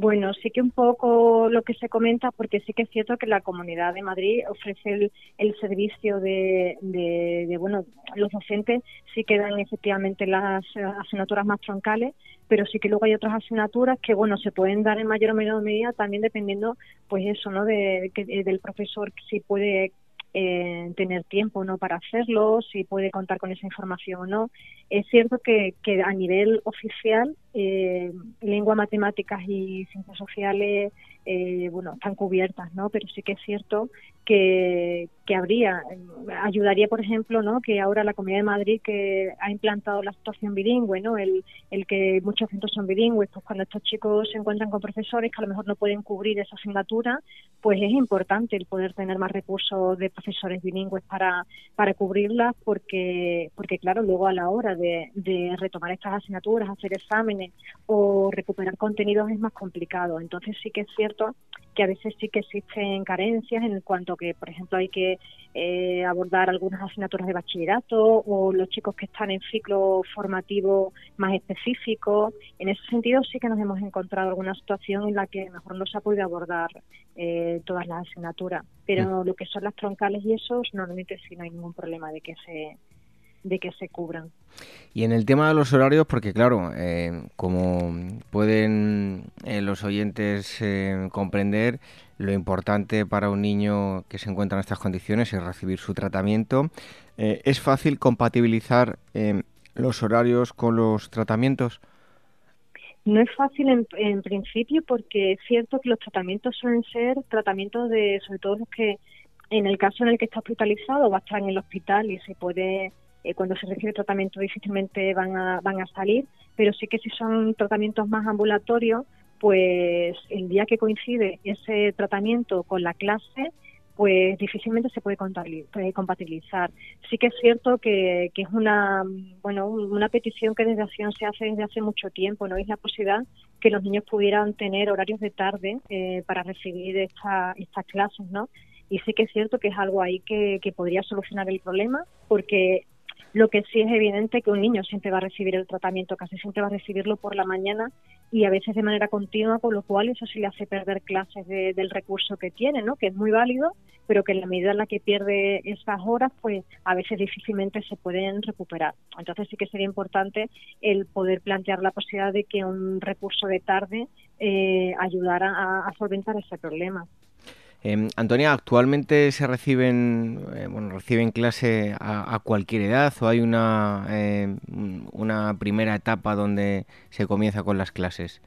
Bueno, 0.00 0.32
sí 0.32 0.50
que 0.50 0.62
un 0.62 0.70
poco 0.70 1.48
lo 1.48 1.62
que 1.62 1.74
se 1.74 1.88
comenta, 1.88 2.30
porque 2.30 2.60
sí 2.60 2.72
que 2.72 2.82
es 2.82 2.90
cierto 2.90 3.16
que 3.16 3.26
la 3.26 3.40
Comunidad 3.40 3.94
de 3.94 4.02
Madrid 4.02 4.44
ofrece 4.48 5.10
el, 5.38 5.56
servicio 5.60 6.20
de, 6.20 6.78
de, 6.80 7.56
bueno, 7.58 7.84
los 8.14 8.30
docentes 8.30 8.80
sí 9.12 9.24
que 9.24 9.38
dan 9.38 9.58
efectivamente 9.58 10.24
las 10.28 10.64
asignaturas 11.00 11.44
más 11.44 11.60
troncales, 11.62 12.14
pero 12.46 12.64
sí 12.66 12.78
que 12.78 12.88
luego 12.88 13.06
hay 13.06 13.14
otras 13.16 13.34
asignaturas 13.34 13.98
que, 14.00 14.14
bueno, 14.14 14.36
se 14.36 14.52
pueden 14.52 14.84
dar 14.84 15.00
en 15.00 15.08
mayor 15.08 15.32
o 15.32 15.34
menor 15.34 15.62
medida 15.64 15.92
también 15.92 16.22
dependiendo, 16.22 16.76
pues 17.08 17.26
eso, 17.26 17.50
¿no?, 17.50 17.64
de, 17.64 18.12
del 18.14 18.60
profesor 18.60 19.12
si 19.28 19.40
puede 19.40 19.90
eh, 20.34 20.92
tener 20.96 21.24
tiempo 21.24 21.64
no 21.64 21.78
para 21.78 21.96
hacerlo, 21.96 22.60
si 22.60 22.84
puede 22.84 23.10
contar 23.10 23.38
con 23.38 23.50
esa 23.50 23.66
información 23.66 24.20
o 24.20 24.26
no. 24.26 24.50
Es 24.90 25.06
cierto 25.08 25.38
que, 25.42 25.74
que 25.82 26.02
a 26.02 26.12
nivel 26.12 26.60
oficial, 26.64 27.34
eh, 27.54 28.12
lengua, 28.40 28.74
matemáticas 28.74 29.40
y 29.46 29.86
ciencias 29.86 30.16
sociales 30.16 30.92
eh, 31.30 31.68
bueno, 31.70 31.92
están 31.92 32.14
cubiertas, 32.14 32.72
¿no? 32.74 32.88
Pero 32.88 33.06
sí 33.08 33.22
que 33.22 33.32
es 33.32 33.40
cierto 33.44 33.90
que, 34.24 35.10
que 35.26 35.34
habría, 35.34 35.82
ayudaría, 36.42 36.88
por 36.88 37.02
ejemplo, 37.02 37.42
¿no? 37.42 37.60
Que 37.60 37.80
ahora 37.80 38.02
la 38.02 38.14
Comunidad 38.14 38.38
de 38.38 38.44
Madrid 38.44 38.80
que 38.82 39.34
ha 39.38 39.50
implantado 39.50 40.02
la 40.02 40.14
situación 40.14 40.54
bilingüe, 40.54 41.02
¿no? 41.02 41.18
El, 41.18 41.44
el 41.70 41.86
que 41.86 42.22
muchos 42.24 42.48
centros 42.48 42.72
son 42.72 42.86
bilingües, 42.86 43.28
pues 43.30 43.44
cuando 43.44 43.64
estos 43.64 43.82
chicos 43.82 44.30
se 44.32 44.38
encuentran 44.38 44.70
con 44.70 44.80
profesores 44.80 45.30
que 45.30 45.42
a 45.42 45.42
lo 45.42 45.48
mejor 45.48 45.66
no 45.66 45.76
pueden 45.76 46.00
cubrir 46.00 46.38
esa 46.40 46.56
asignatura, 46.56 47.20
pues 47.60 47.78
es 47.82 47.90
importante 47.90 48.56
el 48.56 48.64
poder 48.64 48.94
tener 48.94 49.18
más 49.18 49.30
recursos 49.30 49.98
de 49.98 50.08
profesores 50.08 50.62
bilingües 50.62 51.04
para, 51.04 51.44
para 51.76 51.92
cubrirlas, 51.92 52.54
porque, 52.64 53.50
porque 53.54 53.78
claro, 53.78 54.02
luego 54.02 54.26
a 54.26 54.32
la 54.32 54.48
hora 54.48 54.74
de, 54.74 55.10
de 55.14 55.56
retomar 55.58 55.92
estas 55.92 56.14
asignaturas, 56.14 56.70
hacer 56.70 56.94
exámenes 56.94 57.37
o 57.86 58.30
recuperar 58.30 58.76
contenidos 58.76 59.30
es 59.30 59.38
más 59.38 59.52
complicado. 59.52 60.20
Entonces 60.20 60.56
sí 60.62 60.70
que 60.70 60.82
es 60.82 60.88
cierto 60.96 61.34
que 61.74 61.84
a 61.84 61.86
veces 61.86 62.12
sí 62.18 62.28
que 62.28 62.40
existen 62.40 63.04
carencias 63.04 63.62
en 63.62 63.80
cuanto 63.82 64.16
que, 64.16 64.34
por 64.34 64.48
ejemplo, 64.48 64.78
hay 64.78 64.88
que 64.88 65.18
eh, 65.54 66.04
abordar 66.04 66.50
algunas 66.50 66.82
asignaturas 66.82 67.26
de 67.26 67.32
bachillerato 67.32 68.22
o 68.26 68.52
los 68.52 68.68
chicos 68.68 68.96
que 68.96 69.04
están 69.04 69.30
en 69.30 69.40
ciclo 69.50 70.02
formativo 70.12 70.92
más 71.16 71.34
específico. 71.34 72.32
En 72.58 72.68
ese 72.68 72.82
sentido 72.90 73.22
sí 73.22 73.38
que 73.38 73.48
nos 73.48 73.60
hemos 73.60 73.80
encontrado 73.80 74.30
alguna 74.30 74.54
situación 74.54 75.08
en 75.08 75.14
la 75.14 75.28
que 75.28 75.48
mejor 75.50 75.76
no 75.76 75.86
se 75.86 75.98
ha 75.98 76.00
podido 76.00 76.24
abordar 76.24 76.68
eh, 77.14 77.60
todas 77.64 77.86
las 77.86 78.08
asignaturas, 78.08 78.64
pero 78.84 79.22
lo 79.22 79.34
que 79.34 79.46
son 79.46 79.64
las 79.64 79.74
troncales 79.74 80.24
y 80.24 80.34
esos 80.34 80.68
normalmente 80.72 81.18
sí 81.28 81.36
no 81.36 81.44
hay 81.44 81.50
ningún 81.50 81.74
problema 81.74 82.10
de 82.10 82.20
que 82.20 82.34
se 82.44 82.76
de 83.42 83.58
que 83.58 83.72
se 83.72 83.88
cubran. 83.88 84.30
Y 84.94 85.04
en 85.04 85.12
el 85.12 85.26
tema 85.26 85.48
de 85.48 85.54
los 85.54 85.72
horarios, 85.72 86.06
porque 86.06 86.32
claro, 86.32 86.72
eh, 86.74 87.22
como 87.36 87.94
pueden 88.30 89.24
eh, 89.44 89.60
los 89.60 89.84
oyentes 89.84 90.60
eh, 90.60 91.08
comprender, 91.12 91.78
lo 92.16 92.32
importante 92.32 93.06
para 93.06 93.30
un 93.30 93.42
niño 93.42 94.02
que 94.08 94.18
se 94.18 94.30
encuentra 94.30 94.56
en 94.56 94.60
estas 94.60 94.78
condiciones 94.78 95.32
es 95.32 95.42
recibir 95.42 95.78
su 95.78 95.94
tratamiento. 95.94 96.70
¿Es 97.16 97.60
fácil 97.60 97.98
compatibilizar 97.98 98.98
los 99.74 100.02
horarios 100.04 100.52
con 100.52 100.76
los 100.76 101.10
tratamientos? 101.10 101.80
No 103.04 103.20
es 103.20 103.28
fácil 103.36 103.68
en, 103.68 103.86
en, 103.96 104.22
principio 104.22 104.82
porque 104.86 105.32
es 105.32 105.40
cierto 105.48 105.80
que 105.80 105.88
los 105.88 105.98
tratamientos 105.98 106.56
suelen 106.56 106.84
ser 106.84 107.16
tratamientos 107.28 107.90
de, 107.90 108.20
sobre 108.24 108.38
todo 108.38 108.56
los 108.58 108.68
que 108.68 108.98
en 109.50 109.66
el 109.66 109.78
caso 109.78 110.04
en 110.04 110.10
el 110.10 110.18
que 110.18 110.26
está 110.26 110.40
hospitalizado 110.40 111.10
va 111.10 111.16
a 111.16 111.20
estar 111.20 111.40
en 111.40 111.48
el 111.48 111.58
hospital 111.58 112.10
y 112.10 112.18
se 112.20 112.34
puede 112.34 112.92
eh, 113.24 113.34
cuando 113.34 113.56
se 113.56 113.66
recibe 113.66 113.92
tratamiento 113.92 114.40
difícilmente 114.40 115.12
van 115.14 115.36
a, 115.36 115.60
van 115.60 115.80
a 115.80 115.86
salir, 115.86 116.26
pero 116.56 116.72
sí 116.72 116.86
que 116.86 116.98
si 116.98 117.10
son 117.10 117.54
tratamientos 117.54 118.08
más 118.08 118.26
ambulatorios, 118.26 119.04
pues 119.38 120.16
el 120.30 120.48
día 120.48 120.66
que 120.66 120.78
coincide 120.78 121.38
ese 121.44 121.92
tratamiento 121.96 122.62
con 122.64 122.82
la 122.82 122.94
clase, 122.94 123.52
pues 123.98 124.38
difícilmente 124.38 124.88
se 124.90 125.00
puede 125.00 125.16
compatibilizar. 125.16 126.70
Sí 127.10 127.18
que 127.18 127.26
es 127.26 127.34
cierto 127.40 127.78
que, 127.78 128.30
que, 128.32 128.42
es 128.42 128.48
una 128.52 129.02
bueno 129.42 129.66
una 129.66 130.08
petición 130.08 130.54
que 130.54 130.64
desde 130.64 130.82
Acción 130.82 131.10
se 131.12 131.26
hace 131.26 131.46
desde 131.46 131.64
hace 131.64 131.80
mucho 131.82 132.08
tiempo, 132.10 132.46
no 132.46 132.56
es 132.56 132.68
la 132.68 132.76
posibilidad 132.76 133.24
que 133.60 133.70
los 133.70 133.82
niños 133.82 134.04
pudieran 134.08 134.54
tener 134.54 134.88
horarios 134.92 135.18
de 135.18 135.30
tarde 135.30 135.78
eh, 135.88 136.22
para 136.26 136.44
recibir 136.44 136.96
esta, 136.96 137.54
estas 137.56 137.84
clases, 137.86 138.30
¿no? 138.30 138.48
Y 138.88 139.00
sí 139.00 139.12
que 139.14 139.24
es 139.24 139.32
cierto 139.32 139.58
que 139.58 139.68
es 139.68 139.76
algo 139.76 140.00
ahí 140.00 140.20
que, 140.20 140.60
que 140.62 140.70
podría 140.70 141.02
solucionar 141.02 141.48
el 141.50 141.58
problema, 141.58 142.04
porque 142.28 142.86
lo 143.32 143.48
que 143.48 143.62
sí 143.72 143.80
es 143.80 143.90
evidente 143.90 144.42
que 144.42 144.50
un 144.50 144.60
niño 144.60 144.82
siempre 144.84 145.10
va 145.10 145.18
a 145.18 145.20
recibir 145.20 145.54
el 145.54 145.66
tratamiento, 145.66 146.16
casi 146.16 146.36
siempre 146.38 146.62
va 146.62 146.68
a 146.68 146.70
recibirlo 146.70 147.16
por 147.16 147.36
la 147.36 147.44
mañana 147.44 147.90
y 148.30 148.44
a 148.44 148.50
veces 148.50 148.74
de 148.74 148.82
manera 148.82 149.08
continua, 149.08 149.58
con 149.58 149.74
lo 149.74 149.82
cual 149.82 150.08
eso 150.08 150.26
sí 150.26 150.38
le 150.38 150.46
hace 150.46 150.66
perder 150.66 151.02
clases 151.02 151.46
del 151.46 151.90
recurso 151.90 152.36
que 152.36 152.50
tiene, 152.50 152.82
¿no? 152.82 152.96
que 152.96 153.08
es 153.08 153.14
muy 153.14 153.30
válido, 153.30 153.72
pero 154.06 154.22
que 154.22 154.32
en 154.32 154.40
la 154.40 154.46
medida 154.46 154.70
en 154.70 154.78
la 154.78 154.86
que 154.86 155.00
pierde 155.00 155.60
esas 155.64 156.00
horas, 156.04 156.32
pues 156.40 156.64
a 156.84 156.94
veces 156.94 157.18
difícilmente 157.18 157.82
se 157.82 157.96
pueden 157.96 158.42
recuperar. 158.42 158.94
Entonces 159.18 159.48
sí 159.50 159.56
que 159.56 159.66
sería 159.66 159.86
importante 159.86 160.48
el 160.80 161.06
poder 161.06 161.40
plantear 161.40 161.82
la 161.82 161.90
posibilidad 161.90 162.32
de 162.32 162.44
que 162.44 162.64
un 162.64 163.00
recurso 163.00 163.46
de 163.46 163.60
tarde 163.60 164.08
eh, 164.38 164.94
ayudara 164.98 165.86
a 165.86 165.92
solventar 165.98 166.36
ese 166.36 166.56
problema. 166.58 167.06
Em, 167.82 168.08
Antonia, 168.16 168.52
¿actualmente 168.52 169.30
se 169.30 169.46
reciben, 169.46 170.40
eh, 170.56 170.66
bueno, 170.68 170.90
reciben 170.90 171.30
clase 171.30 171.94
a, 172.00 172.40
cualquier 172.42 172.82
edad 172.82 173.12
o 173.20 173.28
hay 173.28 173.40
una, 173.40 174.04
em, 174.10 174.58
una 175.12 175.54
primera 175.58 175.94
etapa 175.94 176.34
donde 176.34 176.86
se 177.10 177.26
comienza 177.26 177.62
con 177.62 177.78
las 177.78 177.92
clases? 177.92 178.42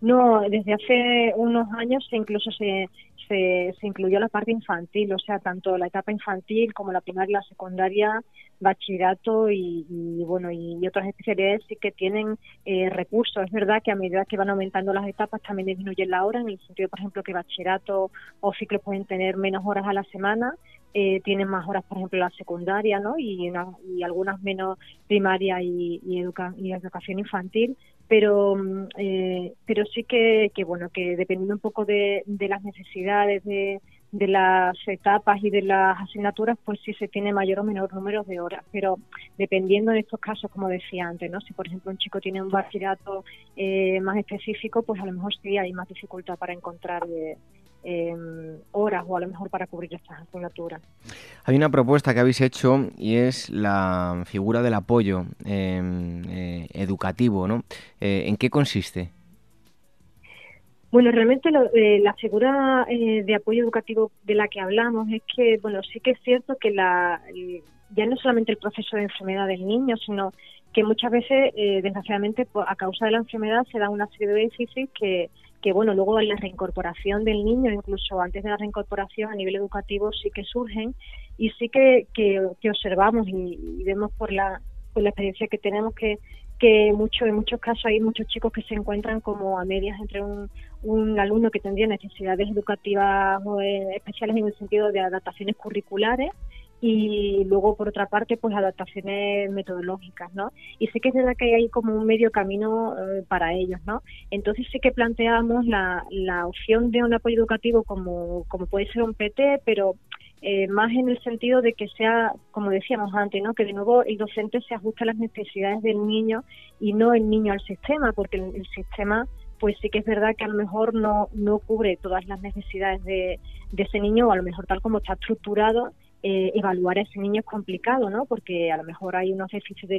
No, 0.00 0.40
desde 0.48 0.74
hace 0.74 1.32
unos 1.36 1.68
años 1.76 2.06
incluso 2.10 2.50
se, 2.52 2.88
se, 3.28 3.74
se, 3.80 3.86
incluyó 3.86 4.18
la 4.18 4.28
parte 4.28 4.50
infantil, 4.50 5.12
o 5.12 5.18
sea, 5.18 5.38
tanto 5.38 5.76
la 5.78 5.86
etapa 5.86 6.12
infantil 6.12 6.72
como 6.74 6.92
la 6.92 7.00
primaria, 7.00 7.38
la 7.38 7.48
secundaria, 7.48 8.22
bachillerato 8.60 9.50
y, 9.50 9.84
bueno 10.24 10.50
y, 10.50 10.86
otras 10.86 11.06
especialidades 11.08 11.62
que 11.80 11.92
tienen 11.92 12.38
eh, 12.64 12.88
recursos. 12.90 13.44
Es 13.44 13.52
verdad 13.52 13.82
que 13.82 13.90
a 13.90 13.96
medida 13.96 14.24
que 14.24 14.36
van 14.36 14.50
aumentando 14.50 14.92
las 14.92 15.06
etapas 15.06 15.42
también 15.42 15.66
disminuye 15.66 16.06
la 16.06 16.24
hora, 16.24 16.40
en 16.40 16.48
el 16.48 16.60
sentido, 16.66 16.88
por 16.88 17.00
ejemplo, 17.00 17.22
que 17.22 17.32
bachillerato 17.32 18.10
o 18.40 18.52
ciclos 18.54 18.82
pueden 18.82 19.04
tener 19.04 19.36
menos 19.36 19.62
horas 19.66 19.86
a 19.86 19.92
la 19.92 20.04
semana, 20.04 20.54
eh, 20.94 21.20
tienen 21.24 21.48
más 21.48 21.68
horas, 21.68 21.84
por 21.84 21.98
ejemplo, 21.98 22.18
la 22.18 22.30
secundaria, 22.30 23.00
¿no? 23.00 23.18
Y, 23.18 23.52
y 23.86 24.02
algunas 24.02 24.40
menos 24.42 24.78
primaria 25.06 25.60
y, 25.60 26.00
y, 26.02 26.24
y 26.56 26.72
educación 26.72 27.18
infantil, 27.18 27.76
pero 28.08 28.56
mm, 28.56 28.88
eh, 28.98 29.52
pero 29.66 29.84
sí 29.86 30.04
que, 30.04 30.50
que 30.54 30.64
bueno 30.64 30.90
que 30.90 31.16
dependiendo 31.16 31.54
un 31.54 31.60
poco 31.60 31.84
de, 31.84 32.22
de 32.26 32.48
las 32.48 32.62
necesidades 32.62 33.44
de, 33.44 33.80
de 34.12 34.28
las 34.28 34.76
etapas 34.86 35.42
y 35.42 35.50
de 35.50 35.62
las 35.62 36.00
asignaturas, 36.00 36.56
pues 36.64 36.80
sí 36.84 36.94
se 36.94 37.08
tiene 37.08 37.32
mayor 37.32 37.60
o 37.60 37.64
menor 37.64 37.92
número 37.92 38.22
de 38.22 38.40
horas, 38.40 38.64
pero 38.72 38.98
dependiendo 39.36 39.92
de 39.92 40.00
estos 40.00 40.20
casos, 40.20 40.50
como 40.50 40.68
decía 40.68 41.06
antes, 41.06 41.30
¿no? 41.30 41.40
Si 41.40 41.52
por 41.52 41.66
ejemplo 41.66 41.90
un 41.90 41.98
chico 41.98 42.20
tiene 42.20 42.40
un 42.40 42.48
bachillerato 42.48 43.24
eh, 43.56 44.00
más 44.00 44.16
específico, 44.16 44.82
pues 44.82 45.00
a 45.00 45.06
lo 45.06 45.12
mejor 45.12 45.34
sí 45.42 45.58
hay 45.58 45.72
más 45.72 45.88
dificultad 45.88 46.38
para 46.38 46.52
encontrar 46.52 47.04
eh, 47.86 48.14
horas 48.72 49.04
o 49.06 49.16
a 49.16 49.20
lo 49.20 49.28
mejor 49.28 49.48
para 49.48 49.66
cubrir 49.66 49.94
estas 49.94 50.20
asignaturas. 50.20 50.82
Hay 51.44 51.56
una 51.56 51.70
propuesta 51.70 52.12
que 52.12 52.20
habéis 52.20 52.40
hecho 52.40 52.90
y 52.96 53.16
es 53.16 53.48
la 53.50 54.22
figura 54.26 54.62
del 54.62 54.74
apoyo 54.74 55.24
em, 55.44 56.24
eh, 56.28 56.68
educativo, 56.72 57.46
¿no? 57.46 57.62
¿En 58.00 58.36
qué 58.36 58.50
consiste? 58.50 59.10
Bueno, 60.96 61.10
realmente 61.10 61.50
eh, 61.74 62.00
la 62.02 62.14
figura 62.14 62.86
eh, 62.88 63.22
de 63.22 63.34
apoyo 63.34 63.62
educativo 63.62 64.12
de 64.24 64.34
la 64.34 64.48
que 64.48 64.60
hablamos 64.60 65.06
es 65.12 65.22
que, 65.34 65.58
bueno, 65.60 65.82
sí 65.82 66.00
que 66.00 66.12
es 66.12 66.20
cierto 66.22 66.56
que 66.58 66.70
la, 66.70 67.20
ya 67.94 68.06
no 68.06 68.16
solamente 68.16 68.52
el 68.52 68.58
proceso 68.58 68.96
de 68.96 69.02
enfermedad 69.02 69.46
del 69.46 69.66
niño, 69.66 69.96
sino 69.98 70.32
que 70.72 70.84
muchas 70.84 71.10
veces, 71.10 71.52
eh, 71.56 71.80
desgraciadamente, 71.82 72.46
a 72.66 72.76
causa 72.76 73.04
de 73.04 73.10
la 73.10 73.18
enfermedad 73.18 73.66
se 73.70 73.78
da 73.78 73.90
una 73.90 74.06
serie 74.06 74.28
de 74.28 74.34
déficits 74.34 74.90
que, 74.98 75.28
que, 75.62 75.72
bueno, 75.72 75.94
luego 75.94 76.18
en 76.20 76.28
la 76.28 76.36
reincorporación 76.36 77.24
del 77.24 77.44
niño, 77.44 77.72
incluso 77.72 78.20
antes 78.20 78.42
de 78.42 78.50
la 78.50 78.56
reincorporación 78.56 79.30
a 79.30 79.34
nivel 79.34 79.56
educativo, 79.56 80.12
sí 80.12 80.30
que 80.30 80.44
surgen 80.44 80.94
y 81.38 81.50
sí 81.50 81.68
que, 81.68 82.06
que, 82.14 82.40
observamos 82.68 83.26
y, 83.28 83.82
vemos 83.84 84.12
por 84.12 84.32
la, 84.32 84.60
por 84.92 85.02
la 85.02 85.10
experiencia 85.10 85.48
que 85.48 85.58
tenemos 85.58 85.94
que 85.94 86.18
que 86.58 86.90
mucho, 86.94 87.26
en 87.26 87.34
muchos 87.34 87.60
casos 87.60 87.84
hay 87.84 88.00
muchos 88.00 88.26
chicos 88.28 88.50
que 88.50 88.62
se 88.62 88.74
encuentran 88.74 89.20
como 89.20 89.58
a 89.58 89.66
medias 89.66 90.00
entre 90.00 90.22
un, 90.22 90.48
un 90.82 91.20
alumno 91.20 91.50
que 91.50 91.60
tendría 91.60 91.86
necesidades 91.86 92.48
educativas 92.48 93.42
eh, 93.62 93.88
especiales 93.94 94.36
en 94.36 94.46
el 94.46 94.56
sentido 94.56 94.90
de 94.90 95.00
adaptaciones 95.00 95.54
curriculares 95.56 96.30
y 96.80 97.44
luego 97.44 97.76
por 97.76 97.88
otra 97.88 98.06
parte 98.06 98.36
pues 98.36 98.54
adaptaciones 98.54 99.50
metodológicas, 99.50 100.34
¿no? 100.34 100.52
Y 100.78 100.88
sí 100.88 101.00
que 101.00 101.08
es 101.08 101.14
verdad 101.14 101.36
que 101.38 101.54
hay 101.54 101.68
como 101.68 101.94
un 101.94 102.06
medio 102.06 102.30
camino 102.30 102.94
eh, 102.98 103.24
para 103.26 103.54
ellos, 103.54 103.80
¿no? 103.86 104.02
Entonces 104.30 104.66
sí 104.70 104.78
que 104.80 104.92
planteamos 104.92 105.66
la, 105.66 106.04
la 106.10 106.46
opción 106.46 106.90
de 106.90 107.02
un 107.02 107.14
apoyo 107.14 107.38
educativo 107.38 107.82
como, 107.82 108.44
como 108.48 108.66
puede 108.66 108.86
ser 108.92 109.02
un 109.02 109.14
PT, 109.14 109.62
pero 109.64 109.94
eh, 110.42 110.68
más 110.68 110.92
en 110.92 111.08
el 111.08 111.20
sentido 111.22 111.62
de 111.62 111.72
que 111.72 111.88
sea, 111.88 112.32
como 112.50 112.70
decíamos 112.70 113.14
antes, 113.14 113.42
¿no? 113.42 113.54
que 113.54 113.64
de 113.64 113.72
nuevo 113.72 114.02
el 114.04 114.18
docente 114.18 114.60
se 114.60 114.74
ajuste 114.74 115.04
a 115.04 115.06
las 115.06 115.16
necesidades 115.16 115.82
del 115.82 116.06
niño 116.06 116.44
y 116.78 116.92
no 116.92 117.14
el 117.14 117.28
niño 117.28 117.52
al 117.52 117.60
sistema, 117.60 118.12
porque 118.12 118.36
el, 118.36 118.66
sistema 118.74 119.26
pues 119.58 119.76
sí 119.80 119.88
que 119.88 120.00
es 120.00 120.04
verdad 120.04 120.36
que 120.36 120.44
a 120.44 120.48
lo 120.48 120.54
mejor 120.54 120.92
no, 120.92 121.28
no 121.32 121.58
cubre 121.58 121.96
todas 121.96 122.26
las 122.26 122.42
necesidades 122.42 123.02
de, 123.04 123.40
de 123.72 123.82
ese 123.82 123.98
niño 123.98 124.28
o 124.28 124.32
a 124.32 124.36
lo 124.36 124.42
mejor 124.42 124.66
tal 124.66 124.82
como 124.82 124.98
está 124.98 125.14
estructurado 125.14 125.92
eh, 126.22 126.50
evaluar 126.54 126.98
a 126.98 127.02
ese 127.02 127.20
niño 127.20 127.40
es 127.40 127.46
complicado, 127.46 128.10
¿no? 128.10 128.24
Porque 128.24 128.72
a 128.72 128.76
lo 128.76 128.84
mejor 128.84 129.16
hay 129.16 129.32
unos 129.32 129.50
déficits 129.50 129.90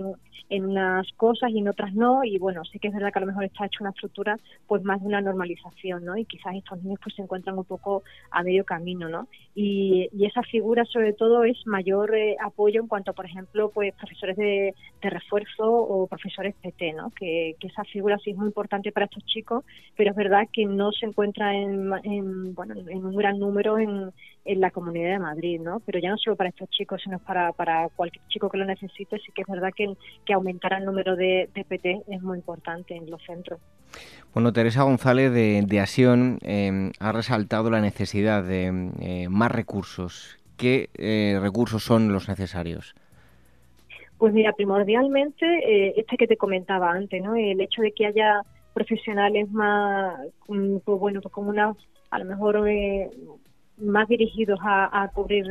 en, 0.49 0.65
unas 0.65 1.07
cosas 1.13 1.51
y 1.51 1.59
en 1.59 1.67
otras 1.67 1.93
no, 1.93 2.23
y 2.23 2.37
bueno, 2.37 2.65
sí 2.65 2.79
que 2.79 2.87
es 2.87 2.93
verdad 2.93 3.13
que 3.13 3.19
a 3.19 3.21
lo 3.21 3.27
mejor 3.27 3.45
está 3.45 3.65
hecho 3.65 3.79
una 3.81 3.91
estructura 3.91 4.37
pues 4.67 4.83
más 4.83 4.99
de 5.01 5.07
una 5.07 5.21
normalización, 5.21 6.03
¿no? 6.03 6.17
Y 6.17 6.25
quizás 6.25 6.55
estos 6.55 6.81
niños 6.83 6.99
pues 7.01 7.15
se 7.15 7.21
encuentran 7.21 7.57
un 7.57 7.65
poco 7.65 8.03
a 8.31 8.43
medio 8.43 8.65
camino, 8.65 9.07
¿no? 9.09 9.27
Y, 9.55 10.09
esa 10.27 10.43
figura 10.43 10.83
sobre 10.83 11.13
todo 11.13 11.45
es 11.45 11.55
mayor 11.65 12.13
eh, 12.13 12.35
apoyo 12.43 12.81
en 12.81 12.87
cuanto, 12.87 13.13
por 13.13 13.25
ejemplo, 13.25 13.71
pues 13.73 13.93
profesores 13.95 14.35
de, 14.35 14.73
refuerzo 15.01 15.63
o 15.71 16.05
profesores 16.07 16.53
PT, 16.61 16.91
¿no? 16.91 17.11
Que, 17.11 17.55
esa 17.61 17.85
figura 17.85 18.17
sí 18.17 18.31
es 18.31 18.37
muy 18.37 18.47
importante 18.47 18.91
para 18.91 19.05
estos 19.05 19.25
chicos, 19.25 19.63
pero 19.95 20.11
es 20.11 20.15
verdad 20.17 20.47
que 20.51 20.65
no 20.65 20.91
se 20.91 21.05
encuentra 21.05 21.55
en, 21.55 21.91
en 22.03 22.53
bueno, 22.53 22.75
en 22.75 23.05
un 23.05 23.15
gran 23.15 23.39
número 23.39 23.77
en, 23.77 24.11
en 24.47 24.61
la 24.61 24.71
Comunidad 24.71 25.11
de 25.11 25.19
Madrid, 25.19 25.59
¿no? 25.61 25.81
Pero 25.81 25.99
ya 25.99 26.09
no 26.09 26.17
solo 26.17 26.37
para 26.37 26.49
estos 26.49 26.69
chicos, 26.69 27.01
sino 27.03 27.19
para, 27.19 27.51
para 27.51 27.89
cualquier 27.89 28.25
chico 28.29 28.49
que 28.49 28.57
lo 28.57 28.65
necesite, 28.65 29.19
sí 29.19 29.31
que 29.35 29.41
es 29.41 29.47
verdad 29.47 29.71
que, 29.75 29.93
que 30.25 30.33
aumentar 30.33 30.73
el 30.73 30.85
número 30.85 31.15
de, 31.15 31.49
PT 31.53 32.03
es 32.07 32.21
muy 32.21 32.37
importante 32.37 32.95
en 32.95 33.09
los 33.09 33.21
centros. 33.23 33.59
Bueno, 34.33 34.53
Teresa 34.53 34.83
González 34.83 35.33
de, 35.33 35.63
de 35.67 35.79
Asión 35.79 36.39
eh, 36.43 36.91
ha 36.99 37.11
resaltado 37.11 37.69
la 37.69 37.81
necesidad 37.81 38.43
de 38.43 38.91
eh, 39.01 39.27
más 39.29 39.51
recursos. 39.51 40.37
¿Qué 40.55 40.89
eh, 40.97 41.37
recursos 41.41 41.83
son 41.83 42.13
los 42.13 42.29
necesarios? 42.29 42.95
Pues 44.17 44.33
mira, 44.33 44.53
primordialmente 44.53 45.99
este 45.99 46.17
que 46.17 46.25
te 46.25 46.37
comentaba 46.37 46.91
antes, 46.91 47.21
¿no? 47.21 47.35
El 47.35 47.61
hecho 47.61 47.83
de 47.83 47.91
que 47.91 48.07
haya 48.07 48.41
profesionales 48.73 49.51
más, 49.51 50.17
mm, 50.47 50.77
pues 50.77 50.99
bueno, 50.99 51.21
pues 51.21 51.31
como 51.31 51.49
una, 51.49 51.75
a 52.09 52.19
lo 52.19 52.25
mejor 52.25 52.67
más 53.77 54.07
dirigidos 54.07 54.59
a, 54.63 55.09
cubrir 55.13 55.45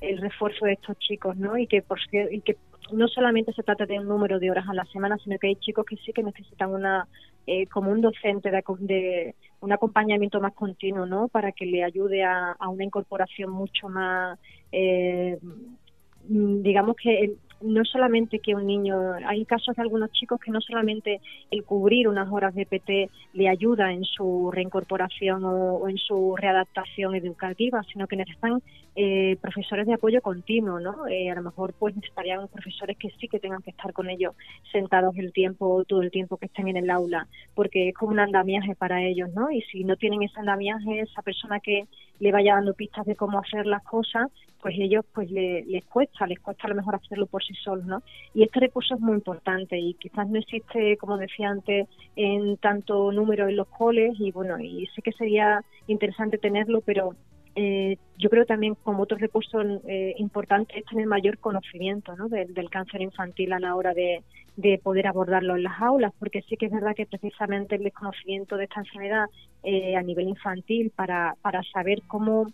el 0.00 0.18
refuerzo 0.18 0.66
de 0.66 0.74
estos 0.74 0.98
chicos, 0.98 1.36
¿no? 1.36 1.56
Y 1.58 1.66
que, 1.66 1.82
por, 1.82 1.98
y 2.12 2.40
que 2.40 2.56
no 2.92 3.08
solamente 3.08 3.52
se 3.52 3.62
trata 3.62 3.86
de 3.86 3.98
un 3.98 4.06
número 4.06 4.38
de 4.38 4.50
horas 4.50 4.68
a 4.68 4.74
la 4.74 4.84
semana, 4.86 5.16
sino 5.18 5.38
que 5.38 5.48
hay 5.48 5.56
chicos 5.56 5.84
que 5.84 5.96
sí 5.96 6.12
que 6.12 6.22
necesitan 6.22 6.70
una 6.70 7.06
eh, 7.46 7.66
como 7.66 7.90
un 7.90 8.02
docente 8.02 8.50
de, 8.50 9.34
un 9.60 9.72
acompañamiento 9.72 10.40
más 10.40 10.52
continuo, 10.52 11.06
¿no? 11.06 11.28
Para 11.28 11.52
que 11.52 11.64
le 11.64 11.82
ayude 11.82 12.22
a, 12.22 12.54
una 12.68 12.84
incorporación 12.84 13.50
mucho 13.50 13.88
más, 13.88 14.38
eh, 14.70 15.38
digamos 16.28 16.96
que 16.96 17.36
no 17.60 17.84
solamente 17.84 18.38
que 18.38 18.54
un 18.54 18.66
niño, 18.66 19.14
hay 19.26 19.44
casos 19.44 19.76
de 19.76 19.82
algunos 19.82 20.10
chicos 20.12 20.40
que 20.40 20.50
no 20.50 20.60
solamente 20.60 21.20
el 21.50 21.64
cubrir 21.64 22.08
unas 22.08 22.30
horas 22.30 22.54
de 22.54 22.66
PT 22.66 23.10
le 23.32 23.48
ayuda 23.48 23.92
en 23.92 24.04
su 24.04 24.50
reincorporación 24.52 25.44
o, 25.44 25.88
en 25.88 25.98
su 25.98 26.36
readaptación 26.36 27.14
educativa, 27.14 27.82
sino 27.92 28.06
que 28.06 28.16
necesitan 28.16 28.62
eh, 29.00 29.36
profesores 29.40 29.86
de 29.86 29.94
apoyo 29.94 30.20
continuo, 30.20 30.80
¿no? 30.80 31.06
Eh, 31.06 31.30
a 31.30 31.36
lo 31.36 31.42
mejor 31.42 31.72
pues 31.72 31.94
necesitarían 31.94 32.48
profesores 32.48 32.96
que 32.96 33.10
sí 33.20 33.28
que 33.28 33.38
tengan 33.38 33.62
que 33.62 33.70
estar 33.70 33.92
con 33.92 34.10
ellos 34.10 34.34
sentados 34.72 35.16
el 35.18 35.32
tiempo, 35.32 35.84
todo 35.84 36.02
el 36.02 36.10
tiempo 36.10 36.36
que 36.36 36.46
estén 36.46 36.66
en 36.66 36.78
el 36.78 36.90
aula, 36.90 37.28
porque 37.54 37.90
es 37.90 37.94
como 37.94 38.10
un 38.10 38.18
andamiaje 38.18 38.74
para 38.74 39.00
ellos, 39.04 39.30
¿no? 39.34 39.52
Y 39.52 39.62
si 39.70 39.84
no 39.84 39.94
tienen 39.94 40.24
ese 40.24 40.40
andamiaje, 40.40 40.98
esa 40.98 41.22
persona 41.22 41.60
que 41.60 41.84
le 42.18 42.32
vaya 42.32 42.54
dando 42.54 42.74
pistas 42.74 43.06
de 43.06 43.14
cómo 43.14 43.38
hacer 43.38 43.66
las 43.66 43.84
cosas, 43.84 44.32
pues 44.60 44.74
ellos 44.76 45.04
pues 45.14 45.30
les 45.30 45.84
cuesta, 45.84 46.26
les 46.26 46.40
cuesta 46.40 46.66
a 46.66 46.70
lo 46.70 46.74
mejor 46.74 46.96
hacerlo 46.96 47.26
por 47.26 47.44
sí 47.44 47.54
solos, 47.54 47.86
¿no? 47.86 48.02
Y 48.34 48.42
este 48.42 48.58
recurso 48.58 48.96
es 48.96 49.00
muy 49.00 49.14
importante 49.14 49.78
y 49.78 49.94
quizás 49.94 50.28
no 50.28 50.40
existe, 50.40 50.96
como 50.96 51.18
decía 51.18 51.50
antes, 51.50 51.86
en 52.16 52.56
tanto 52.56 53.12
número 53.12 53.48
en 53.48 53.56
los 53.56 53.68
coles 53.68 54.16
y 54.18 54.32
bueno, 54.32 54.58
y 54.58 54.86
sé 54.86 55.02
que 55.02 55.12
sería 55.12 55.62
interesante 55.86 56.36
tenerlo, 56.38 56.80
pero 56.80 57.14
eh, 57.60 57.98
yo 58.16 58.30
creo 58.30 58.46
también 58.46 58.76
como 58.76 59.02
otro 59.02 59.18
recurso 59.18 59.60
eh, 59.88 60.14
importante 60.18 60.78
es 60.78 60.84
tener 60.84 61.08
mayor 61.08 61.38
conocimiento 61.38 62.14
¿no? 62.14 62.28
del 62.28 62.70
cáncer 62.70 63.02
infantil 63.02 63.52
a 63.52 63.58
la 63.58 63.74
hora 63.74 63.94
de, 63.94 64.22
de, 64.54 64.78
poder 64.78 65.08
abordarlo 65.08 65.56
en 65.56 65.64
las 65.64 65.82
aulas, 65.82 66.12
porque 66.20 66.42
sí 66.42 66.56
que 66.56 66.66
es 66.66 66.72
verdad 66.72 66.94
que 66.94 67.06
precisamente 67.06 67.74
el 67.74 67.82
desconocimiento 67.82 68.56
de 68.56 68.64
esta 68.64 68.78
enfermedad 68.78 69.26
eh, 69.64 69.96
a 69.96 70.02
nivel 70.02 70.28
infantil 70.28 70.92
para, 70.94 71.34
para 71.42 71.64
saber 71.64 72.02
cómo 72.06 72.46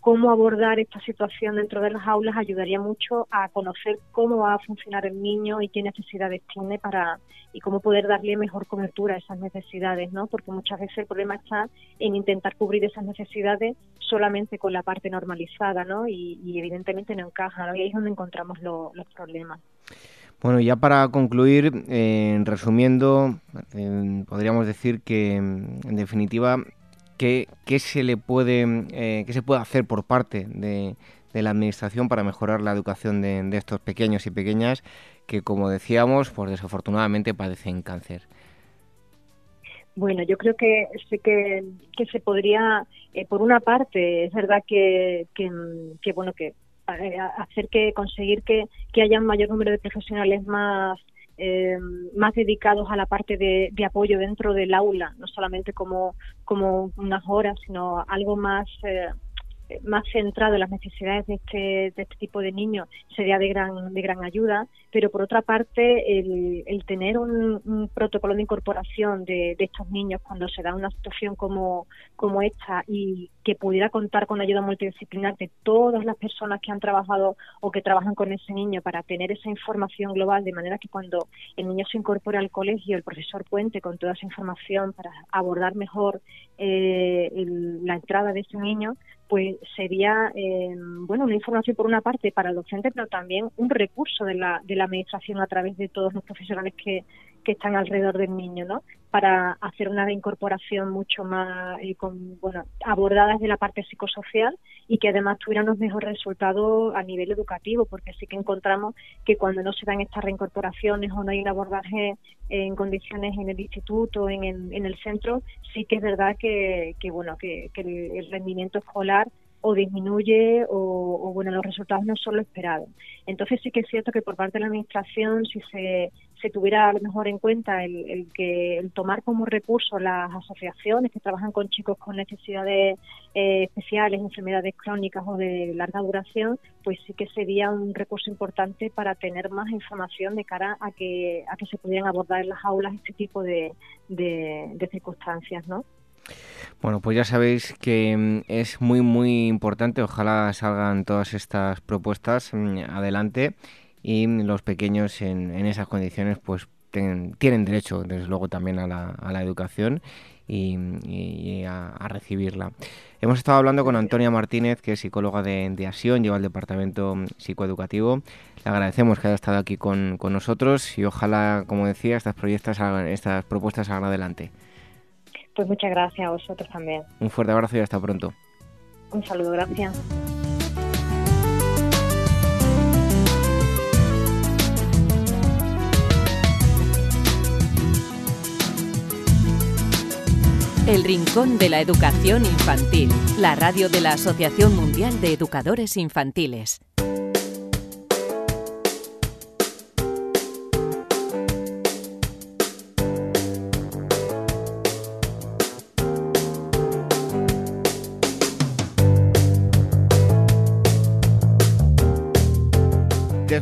cómo 0.00 0.30
abordar 0.30 0.78
esta 0.80 1.00
situación 1.00 1.56
dentro 1.56 1.80
de 1.80 1.90
las 1.90 2.06
aulas 2.06 2.36
ayudaría 2.36 2.80
mucho 2.80 3.26
a 3.30 3.48
conocer 3.48 3.98
cómo 4.12 4.38
va 4.38 4.54
a 4.54 4.58
funcionar 4.58 5.06
el 5.06 5.20
niño 5.20 5.60
y 5.60 5.68
qué 5.68 5.82
necesidades 5.82 6.42
tiene 6.52 6.78
para 6.78 7.18
y 7.52 7.60
cómo 7.60 7.80
poder 7.80 8.06
darle 8.06 8.36
mejor 8.36 8.66
cobertura 8.66 9.14
a 9.14 9.18
esas 9.18 9.38
necesidades, 9.38 10.12
¿no? 10.12 10.28
Porque 10.28 10.52
muchas 10.52 10.78
veces 10.78 10.98
el 10.98 11.06
problema 11.06 11.34
está 11.34 11.68
en 11.98 12.14
intentar 12.14 12.56
cubrir 12.56 12.84
esas 12.84 13.04
necesidades 13.04 13.76
solamente 13.98 14.58
con 14.58 14.72
la 14.72 14.82
parte 14.82 15.10
normalizada, 15.10 15.84
¿no? 15.84 16.06
Y, 16.06 16.38
evidentemente 16.58 17.14
no 17.16 17.26
encaja, 17.26 17.66
¿no? 17.66 17.74
Y 17.74 17.82
ahí 17.82 17.88
es 17.88 17.94
donde 17.94 18.10
encontramos 18.10 18.60
los 18.62 19.06
problemas. 19.14 19.60
Bueno, 20.40 20.60
ya 20.60 20.76
para 20.76 21.06
concluir, 21.08 21.84
eh, 21.88 22.40
resumiendo, 22.44 23.34
eh, 23.74 24.24
podríamos 24.28 24.66
decir 24.66 25.02
que 25.02 25.36
en 25.36 25.96
definitiva 25.96 26.56
¿qué, 27.20 27.78
se 27.78 28.02
le 28.02 28.16
puede, 28.16 28.64
eh, 28.92 29.24
qué 29.26 29.32
se 29.32 29.42
puede 29.42 29.60
hacer 29.60 29.84
por 29.84 30.04
parte 30.04 30.46
de, 30.48 30.96
la 31.34 31.50
administración 31.50 32.08
para 32.08 32.24
mejorar 32.24 32.62
la 32.62 32.72
educación 32.72 33.20
de, 33.20 33.42
de, 33.42 33.56
estos 33.58 33.78
pequeños 33.80 34.26
y 34.26 34.30
pequeñas 34.30 34.82
que, 35.26 35.42
como 35.42 35.68
decíamos, 35.68 36.30
pues 36.30 36.50
desafortunadamente 36.50 37.34
padecen 37.34 37.82
cáncer? 37.82 38.22
Bueno, 39.96 40.22
yo 40.22 40.38
creo 40.38 40.56
que 40.56 40.86
que, 41.22 41.62
que 41.96 42.06
se 42.06 42.20
podría, 42.20 42.86
eh, 43.12 43.26
por 43.26 43.42
una 43.42 43.60
parte, 43.60 44.24
es 44.24 44.32
verdad 44.32 44.62
que, 44.66 45.26
que, 45.34 46.12
bueno 46.12 46.32
que 46.32 46.54
eh, 46.88 47.18
hacer 47.36 47.68
que 47.68 47.92
conseguir 47.92 48.42
que, 48.42 48.64
que 48.92 49.02
haya 49.02 49.18
un 49.18 49.26
mayor 49.26 49.50
número 49.50 49.72
de 49.72 49.78
profesionales 49.78 50.46
más 50.46 50.98
eh, 51.42 51.78
más 52.14 52.34
dedicados 52.34 52.88
a 52.90 52.96
la 52.96 53.06
parte 53.06 53.38
de, 53.38 53.70
de, 53.72 53.84
apoyo 53.86 54.18
dentro 54.18 54.52
del 54.52 54.74
aula, 54.74 55.14
no 55.18 55.26
solamente 55.26 55.72
como, 55.72 56.14
como 56.44 56.92
unas 56.96 57.24
horas, 57.26 57.56
sino 57.66 58.04
algo 58.06 58.36
más 58.36 58.68
más 59.82 60.04
centrado 60.12 60.54
en 60.54 60.60
las 60.60 60.70
necesidades 60.70 61.26
de 61.26 61.34
este, 61.34 61.58
de 61.96 62.02
este 62.02 62.16
tipo 62.16 62.40
de 62.40 62.52
niños 62.52 62.88
sería 63.14 63.38
de 63.38 63.48
gran, 63.48 63.92
de 63.92 64.02
gran 64.02 64.24
ayuda, 64.24 64.66
pero 64.90 65.10
por 65.10 65.22
otra 65.22 65.42
parte 65.42 66.18
el, 66.18 66.64
el 66.66 66.84
tener 66.84 67.18
un, 67.18 67.90
protocolo 67.94 68.34
de 68.34 68.42
incorporación 68.42 69.24
de, 69.24 69.54
de, 69.58 69.64
estos 69.64 69.90
niños 69.90 70.20
cuando 70.22 70.48
se 70.48 70.62
da 70.62 70.74
una 70.74 70.90
situación 70.90 71.36
como, 71.36 71.86
como 72.16 72.42
esta 72.42 72.84
y 72.86 73.30
que 73.44 73.54
pudiera 73.54 73.90
contar 73.90 74.26
con 74.26 74.40
ayuda 74.40 74.60
multidisciplinar 74.60 75.36
de 75.36 75.50
todas 75.62 76.04
las 76.04 76.16
personas 76.16 76.60
que 76.60 76.72
han 76.72 76.80
trabajado 76.80 77.36
o 77.60 77.70
que 77.70 77.82
trabajan 77.82 78.14
con 78.14 78.32
ese 78.32 78.52
niño 78.52 78.82
para 78.82 79.02
tener 79.02 79.32
esa 79.32 79.48
información 79.48 80.12
global 80.12 80.44
de 80.44 80.52
manera 80.52 80.78
que 80.78 80.88
cuando 80.88 81.28
el 81.56 81.68
niño 81.68 81.84
se 81.90 81.98
incorpore 81.98 82.38
al 82.38 82.50
colegio 82.50 82.96
el 82.96 83.02
profesor 83.02 83.44
cuente 83.48 83.80
con 83.80 83.98
toda 83.98 84.12
esa 84.12 84.26
información 84.26 84.92
para 84.92 85.10
abordar 85.30 85.74
mejor 85.74 86.20
eh, 86.58 87.30
la 87.82 87.94
entrada 87.94 88.32
de 88.32 88.40
ese 88.40 88.58
niño 88.58 88.96
pues 89.28 89.56
sería 89.76 90.32
eh, 90.34 90.74
bueno 91.06 91.24
una 91.24 91.34
información 91.34 91.76
por 91.76 91.86
una 91.86 92.00
parte 92.00 92.32
para 92.32 92.50
el 92.50 92.56
docente 92.56 92.90
pero 92.90 93.06
también 93.06 93.48
un 93.56 93.70
recurso 93.70 94.24
de 94.24 94.34
la, 94.34 94.60
de 94.64 94.76
la 94.76 94.84
administración 94.84 95.40
a 95.40 95.46
través 95.46 95.76
de 95.76 95.88
todos 95.88 96.12
los 96.14 96.24
profesionales 96.24 96.74
que, 96.82 97.04
que 97.42 97.52
están 97.52 97.76
alrededor 97.76 98.18
del 98.18 98.36
niño, 98.36 98.64
¿no? 98.64 98.82
Para 99.10 99.52
hacer 99.60 99.88
una 99.88 100.04
reincorporación 100.04 100.90
mucho 100.90 101.24
más, 101.24 101.78
eh, 101.82 101.94
con, 101.96 102.38
bueno, 102.40 102.64
abordada 102.84 103.34
desde 103.34 103.48
la 103.48 103.56
parte 103.56 103.82
psicosocial 103.84 104.56
y 104.86 104.98
que 104.98 105.08
además 105.08 105.38
tuvieran 105.38 105.66
los 105.66 105.78
mejores 105.78 106.10
resultados 106.10 106.94
a 106.94 107.02
nivel 107.02 107.32
educativo, 107.32 107.86
porque 107.86 108.12
sí 108.14 108.26
que 108.26 108.36
encontramos 108.36 108.94
que 109.24 109.36
cuando 109.36 109.62
no 109.62 109.72
se 109.72 109.86
dan 109.86 110.00
estas 110.00 110.22
reincorporaciones 110.24 111.10
o 111.12 111.24
no 111.24 111.30
hay 111.30 111.40
un 111.40 111.48
abordaje 111.48 112.16
en 112.48 112.76
condiciones 112.76 113.36
en 113.36 113.48
el 113.48 113.58
instituto, 113.58 114.28
en 114.28 114.44
el, 114.44 114.72
en 114.72 114.86
el 114.86 114.96
centro, 114.98 115.42
sí 115.72 115.84
que 115.84 115.96
es 115.96 116.02
verdad 116.02 116.36
que 116.38 116.94
bueno, 117.10 117.36
que, 117.36 117.70
que 117.74 117.80
el 117.80 118.30
rendimiento 118.30 118.78
escolar 118.78 119.28
o 119.62 119.74
disminuye 119.74 120.64
o, 120.68 121.32
bueno 121.34 121.50
los 121.50 121.64
resultados 121.64 122.04
no 122.04 122.16
son 122.16 122.36
los 122.36 122.46
esperados. 122.46 122.88
Entonces 123.26 123.60
sí 123.62 123.70
que 123.70 123.80
es 123.80 123.88
cierto 123.88 124.12
que 124.12 124.22
por 124.22 124.36
parte 124.36 124.54
de 124.54 124.60
la 124.60 124.66
administración 124.66 125.44
si 125.44 125.60
se, 125.70 126.12
se 126.40 126.50
tuviera 126.50 126.88
a 126.88 126.92
lo 126.92 127.00
mejor 127.00 127.28
en 127.28 127.38
cuenta 127.38 127.84
el, 127.84 128.28
que 128.34 128.78
el 128.78 128.90
tomar 128.92 129.22
como 129.22 129.44
recurso 129.44 129.98
las 129.98 130.32
asociaciones 130.34 131.12
que 131.12 131.20
trabajan 131.20 131.52
con 131.52 131.68
chicos 131.68 131.98
con 131.98 132.16
necesidades 132.16 132.98
eh, 133.34 133.64
especiales, 133.64 134.20
enfermedades 134.20 134.74
crónicas 134.76 135.24
o 135.26 135.36
de 135.36 135.72
larga 135.74 136.00
duración, 136.00 136.58
pues 136.82 136.98
sí 137.06 137.12
que 137.12 137.26
sería 137.28 137.70
un 137.70 137.94
recurso 137.94 138.30
importante 138.30 138.90
para 138.90 139.14
tener 139.14 139.50
más 139.50 139.70
información 139.70 140.34
de 140.34 140.44
cara 140.44 140.76
a 140.80 140.90
que 140.92 141.44
a 141.48 141.56
que 141.56 141.66
se 141.66 141.78
pudieran 141.78 142.08
abordar 142.08 142.40
en 142.40 142.48
las 142.48 142.64
aulas 142.64 142.94
este 142.94 143.12
tipo 143.12 143.42
de, 143.42 143.72
de, 144.08 144.70
de 144.74 144.86
circunstancias, 144.88 145.66
¿no? 145.68 145.84
Bueno, 146.82 147.00
pues 147.00 147.16
ya 147.16 147.24
sabéis 147.24 147.74
que 147.80 148.16
mm, 148.16 148.42
es 148.48 148.80
muy, 148.80 149.02
muy 149.02 149.48
importante. 149.48 150.02
Ojalá 150.02 150.52
salgan 150.52 151.04
todas 151.04 151.34
estas 151.34 151.80
propuestas 151.80 152.50
mm, 152.52 152.78
adelante 152.90 153.54
y 154.02 154.26
los 154.26 154.62
pequeños 154.62 155.20
en, 155.20 155.66
esas 155.66 155.86
condiciones 155.88 156.38
pues 156.38 156.68
tienen 156.90 157.64
derecho, 157.64 158.02
desde 158.02 158.26
luego, 158.26 158.48
también 158.48 158.78
a 158.78 158.86
la, 158.86 159.10
a 159.10 159.32
la 159.32 159.42
educación 159.42 160.02
y, 160.50 161.64
a, 161.64 162.08
recibirla. 162.08 162.72
Hemos 163.20 163.38
estado 163.38 163.58
hablando 163.58 163.84
con 163.84 163.96
Antonia 163.96 164.30
Martínez, 164.30 164.80
que 164.80 164.92
es 164.92 165.00
psicóloga 165.00 165.42
de, 165.42 165.86
ASION, 165.86 166.22
lleva 166.22 166.36
el 166.36 166.42
departamento 166.42 167.14
mm, 167.14 167.26
psicoeducativo. 167.38 168.22
Le 168.64 168.70
agradecemos 168.70 169.18
que 169.18 169.28
haya 169.28 169.34
estado 169.34 169.58
aquí 169.58 169.76
con, 169.76 170.18
nosotros 170.18 170.98
y 170.98 171.04
ojalá, 171.04 171.64
como 171.66 171.86
decía, 171.86 172.16
estas, 172.16 172.34
proyectas, 172.34 172.80
estas 173.08 173.44
propuestas 173.44 173.86
salgan 173.86 174.04
adelante. 174.04 174.50
Pues 175.54 175.68
muchas 175.68 175.90
gracias 175.90 176.26
a 176.26 176.30
vosotros 176.30 176.68
también. 176.70 177.02
Un 177.20 177.30
fuerte 177.30 177.52
abrazo 177.52 177.76
y 177.76 177.80
hasta 177.80 178.00
pronto. 178.00 178.32
Un 179.12 179.24
saludo, 179.24 179.50
gracias. 179.52 180.00
El 190.86 191.04
Rincón 191.04 191.56
de 191.58 191.68
la 191.68 191.80
Educación 191.80 192.44
Infantil, 192.44 193.10
la 193.38 193.54
radio 193.54 193.88
de 193.88 194.00
la 194.00 194.14
Asociación 194.14 194.74
Mundial 194.74 195.20
de 195.20 195.34
Educadores 195.34 195.96
Infantiles. 195.96 196.80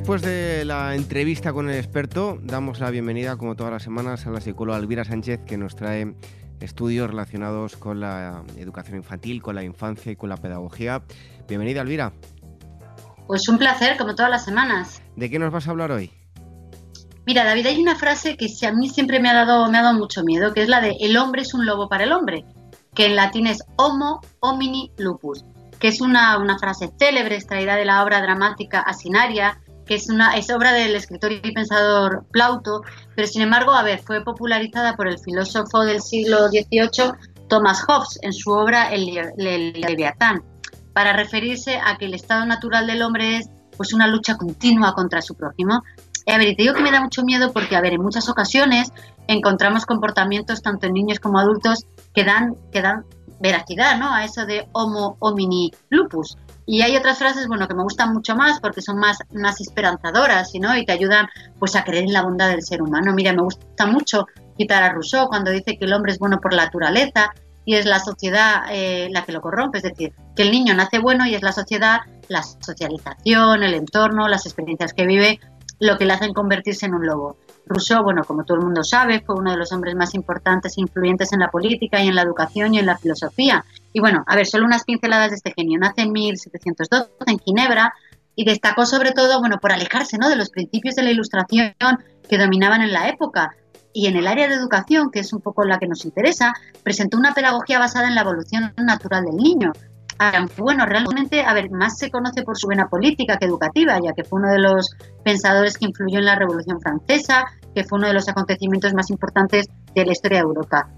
Después 0.08 0.22
de 0.22 0.64
la 0.64 0.94
entrevista 0.94 1.52
con 1.52 1.68
el 1.68 1.76
experto, 1.76 2.38
damos 2.40 2.80
la 2.80 2.88
bienvenida, 2.88 3.36
como 3.36 3.56
todas 3.56 3.74
las 3.74 3.82
semanas, 3.82 4.26
a 4.26 4.30
la 4.30 4.40
psicóloga 4.40 4.78
Elvira 4.78 5.04
Sánchez, 5.04 5.40
que 5.46 5.58
nos 5.58 5.76
trae 5.76 6.14
estudios 6.60 7.10
relacionados 7.10 7.76
con 7.76 8.00
la 8.00 8.42
educación 8.56 8.96
infantil, 8.96 9.42
con 9.42 9.54
la 9.54 9.64
infancia 9.64 10.10
y 10.10 10.16
con 10.16 10.30
la 10.30 10.38
pedagogía. 10.38 11.02
Bienvenida, 11.46 11.82
Elvira. 11.82 12.14
Pues 13.26 13.50
un 13.50 13.58
placer, 13.58 13.98
como 13.98 14.14
todas 14.14 14.30
las 14.30 14.46
semanas. 14.46 15.02
¿De 15.14 15.28
qué 15.28 15.38
nos 15.38 15.52
vas 15.52 15.68
a 15.68 15.72
hablar 15.72 15.92
hoy? 15.92 16.10
Mira, 17.26 17.44
David, 17.44 17.66
hay 17.66 17.78
una 17.78 17.94
frase 17.94 18.38
que 18.38 18.48
a 18.66 18.72
mí 18.72 18.88
siempre 18.88 19.20
me 19.20 19.28
ha 19.28 19.34
dado, 19.34 19.70
me 19.70 19.76
ha 19.76 19.82
dado 19.82 19.98
mucho 19.98 20.24
miedo, 20.24 20.54
que 20.54 20.62
es 20.62 20.70
la 20.70 20.80
de 20.80 20.96
el 21.00 21.18
hombre 21.18 21.42
es 21.42 21.52
un 21.52 21.66
lobo 21.66 21.90
para 21.90 22.04
el 22.04 22.12
hombre, 22.12 22.46
que 22.94 23.04
en 23.04 23.14
latín 23.14 23.46
es 23.46 23.62
homo 23.76 24.22
homini 24.40 24.90
lupus, 24.96 25.44
que 25.78 25.88
es 25.88 26.00
una, 26.00 26.38
una 26.38 26.58
frase 26.58 26.90
célebre 26.98 27.36
extraída 27.36 27.76
de 27.76 27.84
la 27.84 28.02
obra 28.02 28.22
dramática 28.22 28.80
Asinaria 28.80 29.60
que 29.88 29.94
es, 29.94 30.08
una, 30.08 30.36
es 30.36 30.50
obra 30.50 30.72
del 30.72 30.94
escritor 30.94 31.32
y 31.32 31.40
pensador 31.40 32.24
Plauto, 32.30 32.82
pero 33.16 33.26
sin 33.26 33.42
embargo, 33.42 33.72
a 33.72 33.82
ver, 33.82 33.98
fue 34.00 34.22
popularizada 34.22 34.94
por 34.94 35.08
el 35.08 35.18
filósofo 35.18 35.80
del 35.80 36.02
siglo 36.02 36.48
XVIII 36.48 37.14
Thomas 37.48 37.82
Hobbes 37.82 38.18
en 38.22 38.32
su 38.34 38.50
obra 38.52 38.92
El, 38.92 39.06
Leviatán, 39.36 40.44
para 40.92 41.14
referirse 41.14 41.78
a 41.78 41.96
que 41.96 42.04
el 42.04 42.14
estado 42.14 42.44
natural 42.44 42.86
del 42.86 43.02
hombre 43.02 43.38
es 43.38 43.48
pues 43.76 43.92
una 43.94 44.06
lucha 44.06 44.36
continua 44.36 44.92
contra 44.92 45.22
su 45.22 45.34
prójimo. 45.34 45.82
a 46.26 46.38
ver, 46.38 46.48
y 46.48 46.56
te 46.56 46.64
digo 46.64 46.74
que 46.74 46.82
me 46.82 46.90
da 46.92 47.00
mucho 47.00 47.24
miedo 47.24 47.52
porque, 47.52 47.74
a 47.74 47.80
ver, 47.80 47.94
en 47.94 48.02
muchas 48.02 48.28
ocasiones 48.28 48.92
encontramos 49.26 49.86
comportamientos, 49.86 50.62
tanto 50.62 50.86
en 50.86 50.92
niños 50.92 51.20
como 51.20 51.38
adultos, 51.38 51.86
que 52.12 52.24
dan, 52.24 52.56
que 52.72 52.82
dan 52.82 53.04
veracidad 53.40 53.98
¿no? 53.98 54.12
a 54.12 54.24
eso 54.24 54.44
de 54.44 54.68
homo 54.72 55.16
homini 55.20 55.70
lupus. 55.90 56.36
Y 56.70 56.82
hay 56.82 56.94
otras 56.98 57.16
frases, 57.16 57.48
bueno, 57.48 57.66
que 57.66 57.72
me 57.72 57.82
gustan 57.82 58.12
mucho 58.12 58.36
más 58.36 58.60
porque 58.60 58.82
son 58.82 58.98
más, 58.98 59.16
más 59.32 59.58
esperanzadoras, 59.58 60.52
¿no? 60.60 60.76
Y 60.76 60.84
te 60.84 60.92
ayudan, 60.92 61.26
pues, 61.58 61.74
a 61.74 61.82
creer 61.82 62.04
en 62.04 62.12
la 62.12 62.20
bondad 62.20 62.50
del 62.50 62.62
ser 62.62 62.82
humano. 62.82 63.14
Mira, 63.14 63.32
me 63.32 63.40
gusta 63.40 63.86
mucho 63.86 64.26
citar 64.58 64.82
a 64.82 64.92
Rousseau 64.92 65.28
cuando 65.28 65.50
dice 65.50 65.78
que 65.78 65.86
el 65.86 65.94
hombre 65.94 66.12
es 66.12 66.18
bueno 66.18 66.40
por 66.42 66.52
la 66.52 66.64
naturaleza 66.64 67.32
y 67.64 67.76
es 67.76 67.86
la 67.86 68.00
sociedad 68.00 68.64
eh, 68.70 69.08
la 69.10 69.24
que 69.24 69.32
lo 69.32 69.40
corrompe. 69.40 69.78
Es 69.78 69.84
decir, 69.84 70.12
que 70.36 70.42
el 70.42 70.50
niño 70.50 70.74
nace 70.74 70.98
bueno 70.98 71.24
y 71.26 71.34
es 71.34 71.42
la 71.42 71.52
sociedad, 71.52 72.00
la 72.28 72.42
socialización, 72.42 73.62
el 73.62 73.72
entorno, 73.72 74.28
las 74.28 74.44
experiencias 74.44 74.92
que 74.92 75.06
vive, 75.06 75.40
lo 75.80 75.96
que 75.96 76.04
le 76.04 76.12
hacen 76.12 76.34
convertirse 76.34 76.84
en 76.84 76.92
un 76.92 77.06
lobo. 77.06 77.38
Rousseau, 77.68 78.02
bueno, 78.02 78.24
como 78.24 78.44
todo 78.44 78.58
el 78.58 78.64
mundo 78.64 78.82
sabe, 78.82 79.20
fue 79.20 79.36
uno 79.36 79.50
de 79.50 79.56
los 79.56 79.72
hombres 79.72 79.94
más 79.94 80.14
importantes 80.14 80.76
e 80.76 80.80
influyentes 80.80 81.32
en 81.32 81.40
la 81.40 81.50
política 81.50 82.02
y 82.02 82.08
en 82.08 82.14
la 82.14 82.22
educación 82.22 82.74
y 82.74 82.78
en 82.78 82.86
la 82.86 82.98
filosofía. 82.98 83.64
Y 83.92 84.00
bueno, 84.00 84.24
a 84.26 84.36
ver, 84.36 84.46
solo 84.46 84.66
unas 84.66 84.84
pinceladas 84.84 85.30
de 85.30 85.36
este 85.36 85.52
genio. 85.56 85.78
Nace 85.78 86.02
en 86.02 86.12
1712 86.12 87.10
en 87.26 87.38
Ginebra 87.38 87.92
y 88.34 88.44
destacó 88.44 88.86
sobre 88.86 89.12
todo, 89.12 89.40
bueno, 89.40 89.58
por 89.58 89.72
alejarse, 89.72 90.18
¿no? 90.18 90.28
de 90.28 90.36
los 90.36 90.50
principios 90.50 90.94
de 90.94 91.02
la 91.02 91.10
ilustración 91.10 91.74
que 92.28 92.38
dominaban 92.38 92.82
en 92.82 92.92
la 92.92 93.08
época. 93.08 93.54
Y 93.92 94.06
en 94.06 94.16
el 94.16 94.26
área 94.26 94.48
de 94.48 94.54
educación, 94.54 95.10
que 95.10 95.20
es 95.20 95.32
un 95.32 95.40
poco 95.40 95.64
la 95.64 95.78
que 95.78 95.88
nos 95.88 96.04
interesa, 96.04 96.54
presentó 96.82 97.18
una 97.18 97.34
pedagogía 97.34 97.78
basada 97.78 98.06
en 98.06 98.14
la 98.14 98.20
evolución 98.20 98.72
natural 98.76 99.24
del 99.24 99.36
niño, 99.36 99.72
bueno, 100.56 100.84
realmente, 100.84 101.42
a 101.42 101.54
ver, 101.54 101.70
más 101.70 101.98
se 101.98 102.10
conoce 102.10 102.42
por 102.42 102.58
su 102.58 102.66
vena 102.66 102.88
política 102.88 103.38
que 103.38 103.46
educativa, 103.46 103.98
ya 104.02 104.12
que 104.12 104.24
fue 104.24 104.40
uno 104.40 104.50
de 104.50 104.58
los 104.58 104.96
pensadores 105.24 105.78
que 105.78 105.86
influyó 105.86 106.18
en 106.18 106.24
la 106.24 106.34
Revolución 106.34 106.80
Francesa, 106.80 107.44
que 107.78 107.84
fue 107.84 107.98
uno 107.98 108.08
de 108.08 108.14
los 108.14 108.28
acontecimientos 108.28 108.92
más 108.92 109.08
importantes 109.08 109.68
de 109.94 110.04
la 110.04 110.10
historia 110.10 110.38
de 110.38 110.44
Europa. 110.44 110.88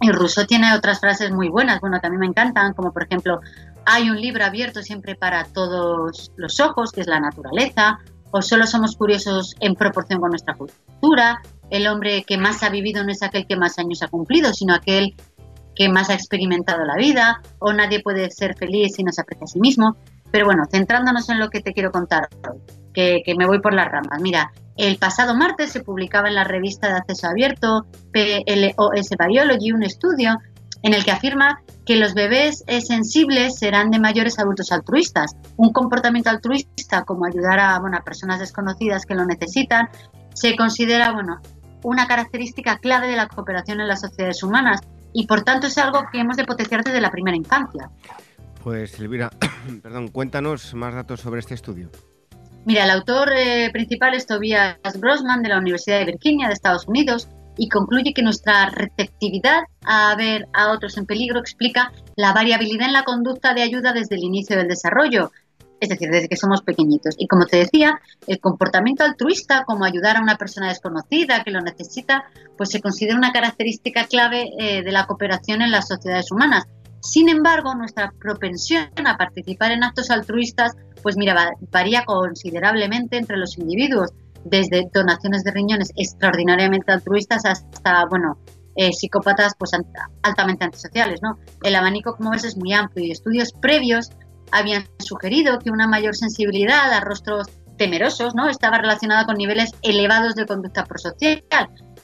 Y 0.00 0.12
Rousseau 0.12 0.46
tiene 0.46 0.72
otras 0.72 1.00
frases 1.00 1.32
muy 1.32 1.48
buenas, 1.48 1.80
bueno, 1.80 2.00
que 2.00 2.06
a 2.06 2.10
mí 2.10 2.16
me 2.16 2.26
encantan, 2.26 2.74
como 2.74 2.92
por 2.92 3.02
ejemplo, 3.02 3.40
hay 3.84 4.08
un 4.08 4.20
libro 4.20 4.44
abierto 4.44 4.82
siempre 4.82 5.16
para 5.16 5.46
todos 5.46 6.30
los 6.36 6.60
ojos, 6.60 6.92
que 6.92 7.00
es 7.00 7.08
la 7.08 7.18
naturaleza, 7.18 7.98
o 8.30 8.40
solo 8.40 8.68
somos 8.68 8.94
curiosos 8.94 9.56
en 9.58 9.74
proporción 9.74 10.20
con 10.20 10.30
nuestra 10.30 10.54
cultura, 10.54 11.42
el 11.70 11.88
hombre 11.88 12.22
que 12.24 12.38
más 12.38 12.62
ha 12.62 12.68
vivido 12.68 13.02
no 13.02 13.10
es 13.10 13.24
aquel 13.24 13.44
que 13.48 13.56
más 13.56 13.80
años 13.80 14.00
ha 14.04 14.08
cumplido, 14.08 14.54
sino 14.54 14.74
aquel 14.74 15.16
que 15.74 15.88
más 15.88 16.08
ha 16.08 16.14
experimentado 16.14 16.84
la 16.84 16.94
vida, 16.94 17.42
o 17.58 17.72
nadie 17.72 18.00
puede 18.00 18.30
ser 18.30 18.54
feliz 18.56 18.94
si 18.94 19.02
no 19.02 19.10
se 19.10 19.22
aprecia 19.22 19.44
a 19.44 19.48
sí 19.48 19.58
mismo. 19.58 19.96
Pero 20.30 20.44
bueno, 20.46 20.66
centrándonos 20.70 21.28
en 21.30 21.40
lo 21.40 21.50
que 21.50 21.60
te 21.60 21.72
quiero 21.72 21.90
contar 21.90 22.28
que, 22.94 23.22
que 23.24 23.34
me 23.34 23.44
voy 23.44 23.60
por 23.60 23.74
las 23.74 23.90
ramas. 23.90 24.20
Mira, 24.20 24.52
el 24.76 24.96
pasado 24.98 25.34
martes 25.34 25.70
se 25.70 25.80
publicaba 25.80 26.28
en 26.28 26.34
la 26.34 26.44
revista 26.44 26.88
de 26.88 26.94
acceso 26.94 27.26
abierto 27.26 27.86
PLOS 28.12 29.10
Biology 29.18 29.72
un 29.72 29.82
estudio 29.82 30.38
en 30.82 30.94
el 30.94 31.04
que 31.04 31.12
afirma 31.12 31.62
que 31.86 31.96
los 31.96 32.14
bebés 32.14 32.64
sensibles 32.80 33.58
serán 33.58 33.90
de 33.90 34.00
mayores 34.00 34.38
adultos 34.38 34.72
altruistas. 34.72 35.36
Un 35.56 35.72
comportamiento 35.72 36.30
altruista 36.30 37.04
como 37.04 37.24
ayudar 37.24 37.60
a, 37.60 37.78
bueno, 37.78 37.96
a 37.96 38.02
personas 38.02 38.40
desconocidas 38.40 39.06
que 39.06 39.14
lo 39.14 39.24
necesitan 39.24 39.88
se 40.34 40.56
considera 40.56 41.12
bueno, 41.12 41.40
una 41.82 42.06
característica 42.06 42.78
clave 42.78 43.08
de 43.08 43.16
la 43.16 43.28
cooperación 43.28 43.80
en 43.80 43.88
las 43.88 44.00
sociedades 44.00 44.42
humanas 44.42 44.80
y 45.12 45.26
por 45.26 45.42
tanto 45.42 45.66
es 45.66 45.78
algo 45.78 46.04
que 46.10 46.20
hemos 46.20 46.36
de 46.36 46.44
potenciar 46.44 46.82
desde 46.82 47.00
la 47.00 47.10
primera 47.10 47.36
infancia. 47.36 47.90
Pues 48.62 48.98
Elvira, 48.98 49.30
perdón, 49.82 50.08
cuéntanos 50.08 50.74
más 50.74 50.94
datos 50.94 51.20
sobre 51.20 51.40
este 51.40 51.54
estudio. 51.54 51.90
Mira, 52.64 52.84
el 52.84 52.90
autor 52.90 53.32
eh, 53.34 53.70
principal 53.72 54.14
es 54.14 54.26
Tobias 54.26 54.76
Grossman 54.94 55.42
de 55.42 55.48
la 55.48 55.58
Universidad 55.58 55.98
de 55.98 56.04
Virginia 56.04 56.46
de 56.46 56.54
Estados 56.54 56.86
Unidos 56.86 57.28
y 57.56 57.68
concluye 57.68 58.14
que 58.14 58.22
nuestra 58.22 58.70
receptividad 58.70 59.62
a 59.84 60.14
ver 60.16 60.46
a 60.52 60.70
otros 60.70 60.96
en 60.96 61.06
peligro 61.06 61.40
explica 61.40 61.92
la 62.16 62.32
variabilidad 62.32 62.86
en 62.86 62.92
la 62.92 63.04
conducta 63.04 63.52
de 63.52 63.62
ayuda 63.62 63.92
desde 63.92 64.14
el 64.14 64.22
inicio 64.22 64.56
del 64.56 64.68
desarrollo, 64.68 65.32
es 65.80 65.88
decir, 65.88 66.08
desde 66.08 66.28
que 66.28 66.36
somos 66.36 66.62
pequeñitos. 66.62 67.16
Y 67.18 67.26
como 67.26 67.46
te 67.46 67.56
decía, 67.56 68.00
el 68.28 68.38
comportamiento 68.38 69.02
altruista, 69.02 69.64
como 69.64 69.84
ayudar 69.84 70.16
a 70.16 70.22
una 70.22 70.36
persona 70.36 70.68
desconocida 70.68 71.42
que 71.42 71.50
lo 71.50 71.60
necesita, 71.60 72.24
pues 72.56 72.70
se 72.70 72.80
considera 72.80 73.18
una 73.18 73.32
característica 73.32 74.06
clave 74.06 74.52
eh, 74.58 74.82
de 74.82 74.92
la 74.92 75.06
cooperación 75.06 75.62
en 75.62 75.72
las 75.72 75.88
sociedades 75.88 76.30
humanas. 76.30 76.66
Sin 77.02 77.28
embargo, 77.28 77.74
nuestra 77.74 78.12
propensión 78.20 78.88
a 79.04 79.16
participar 79.16 79.72
en 79.72 79.82
actos 79.82 80.10
altruistas, 80.10 80.72
pues 81.02 81.16
mira, 81.16 81.52
varía 81.72 82.04
considerablemente 82.04 83.16
entre 83.16 83.36
los 83.36 83.58
individuos, 83.58 84.10
desde 84.44 84.88
donaciones 84.92 85.44
de 85.44 85.50
riñones 85.50 85.92
extraordinariamente 85.96 86.92
altruistas 86.92 87.44
hasta, 87.44 88.06
bueno, 88.06 88.38
eh, 88.76 88.92
psicópatas 88.92 89.54
pues 89.58 89.72
altamente 90.22 90.64
antisociales, 90.64 91.20
¿no? 91.22 91.38
El 91.62 91.74
abanico, 91.74 92.16
como 92.16 92.30
ves, 92.30 92.44
es 92.44 92.56
muy 92.56 92.72
amplio 92.72 93.04
y 93.04 93.10
estudios 93.10 93.52
previos 93.52 94.10
habían 94.50 94.86
sugerido 94.98 95.58
que 95.58 95.70
una 95.70 95.86
mayor 95.86 96.14
sensibilidad 96.14 96.92
a 96.92 97.00
rostros 97.00 97.48
temerosos, 97.76 98.34
¿no? 98.34 98.48
Estaba 98.48 98.78
relacionada 98.78 99.26
con 99.26 99.36
niveles 99.36 99.72
elevados 99.82 100.34
de 100.36 100.46
conducta 100.46 100.84
prosocial, 100.84 101.42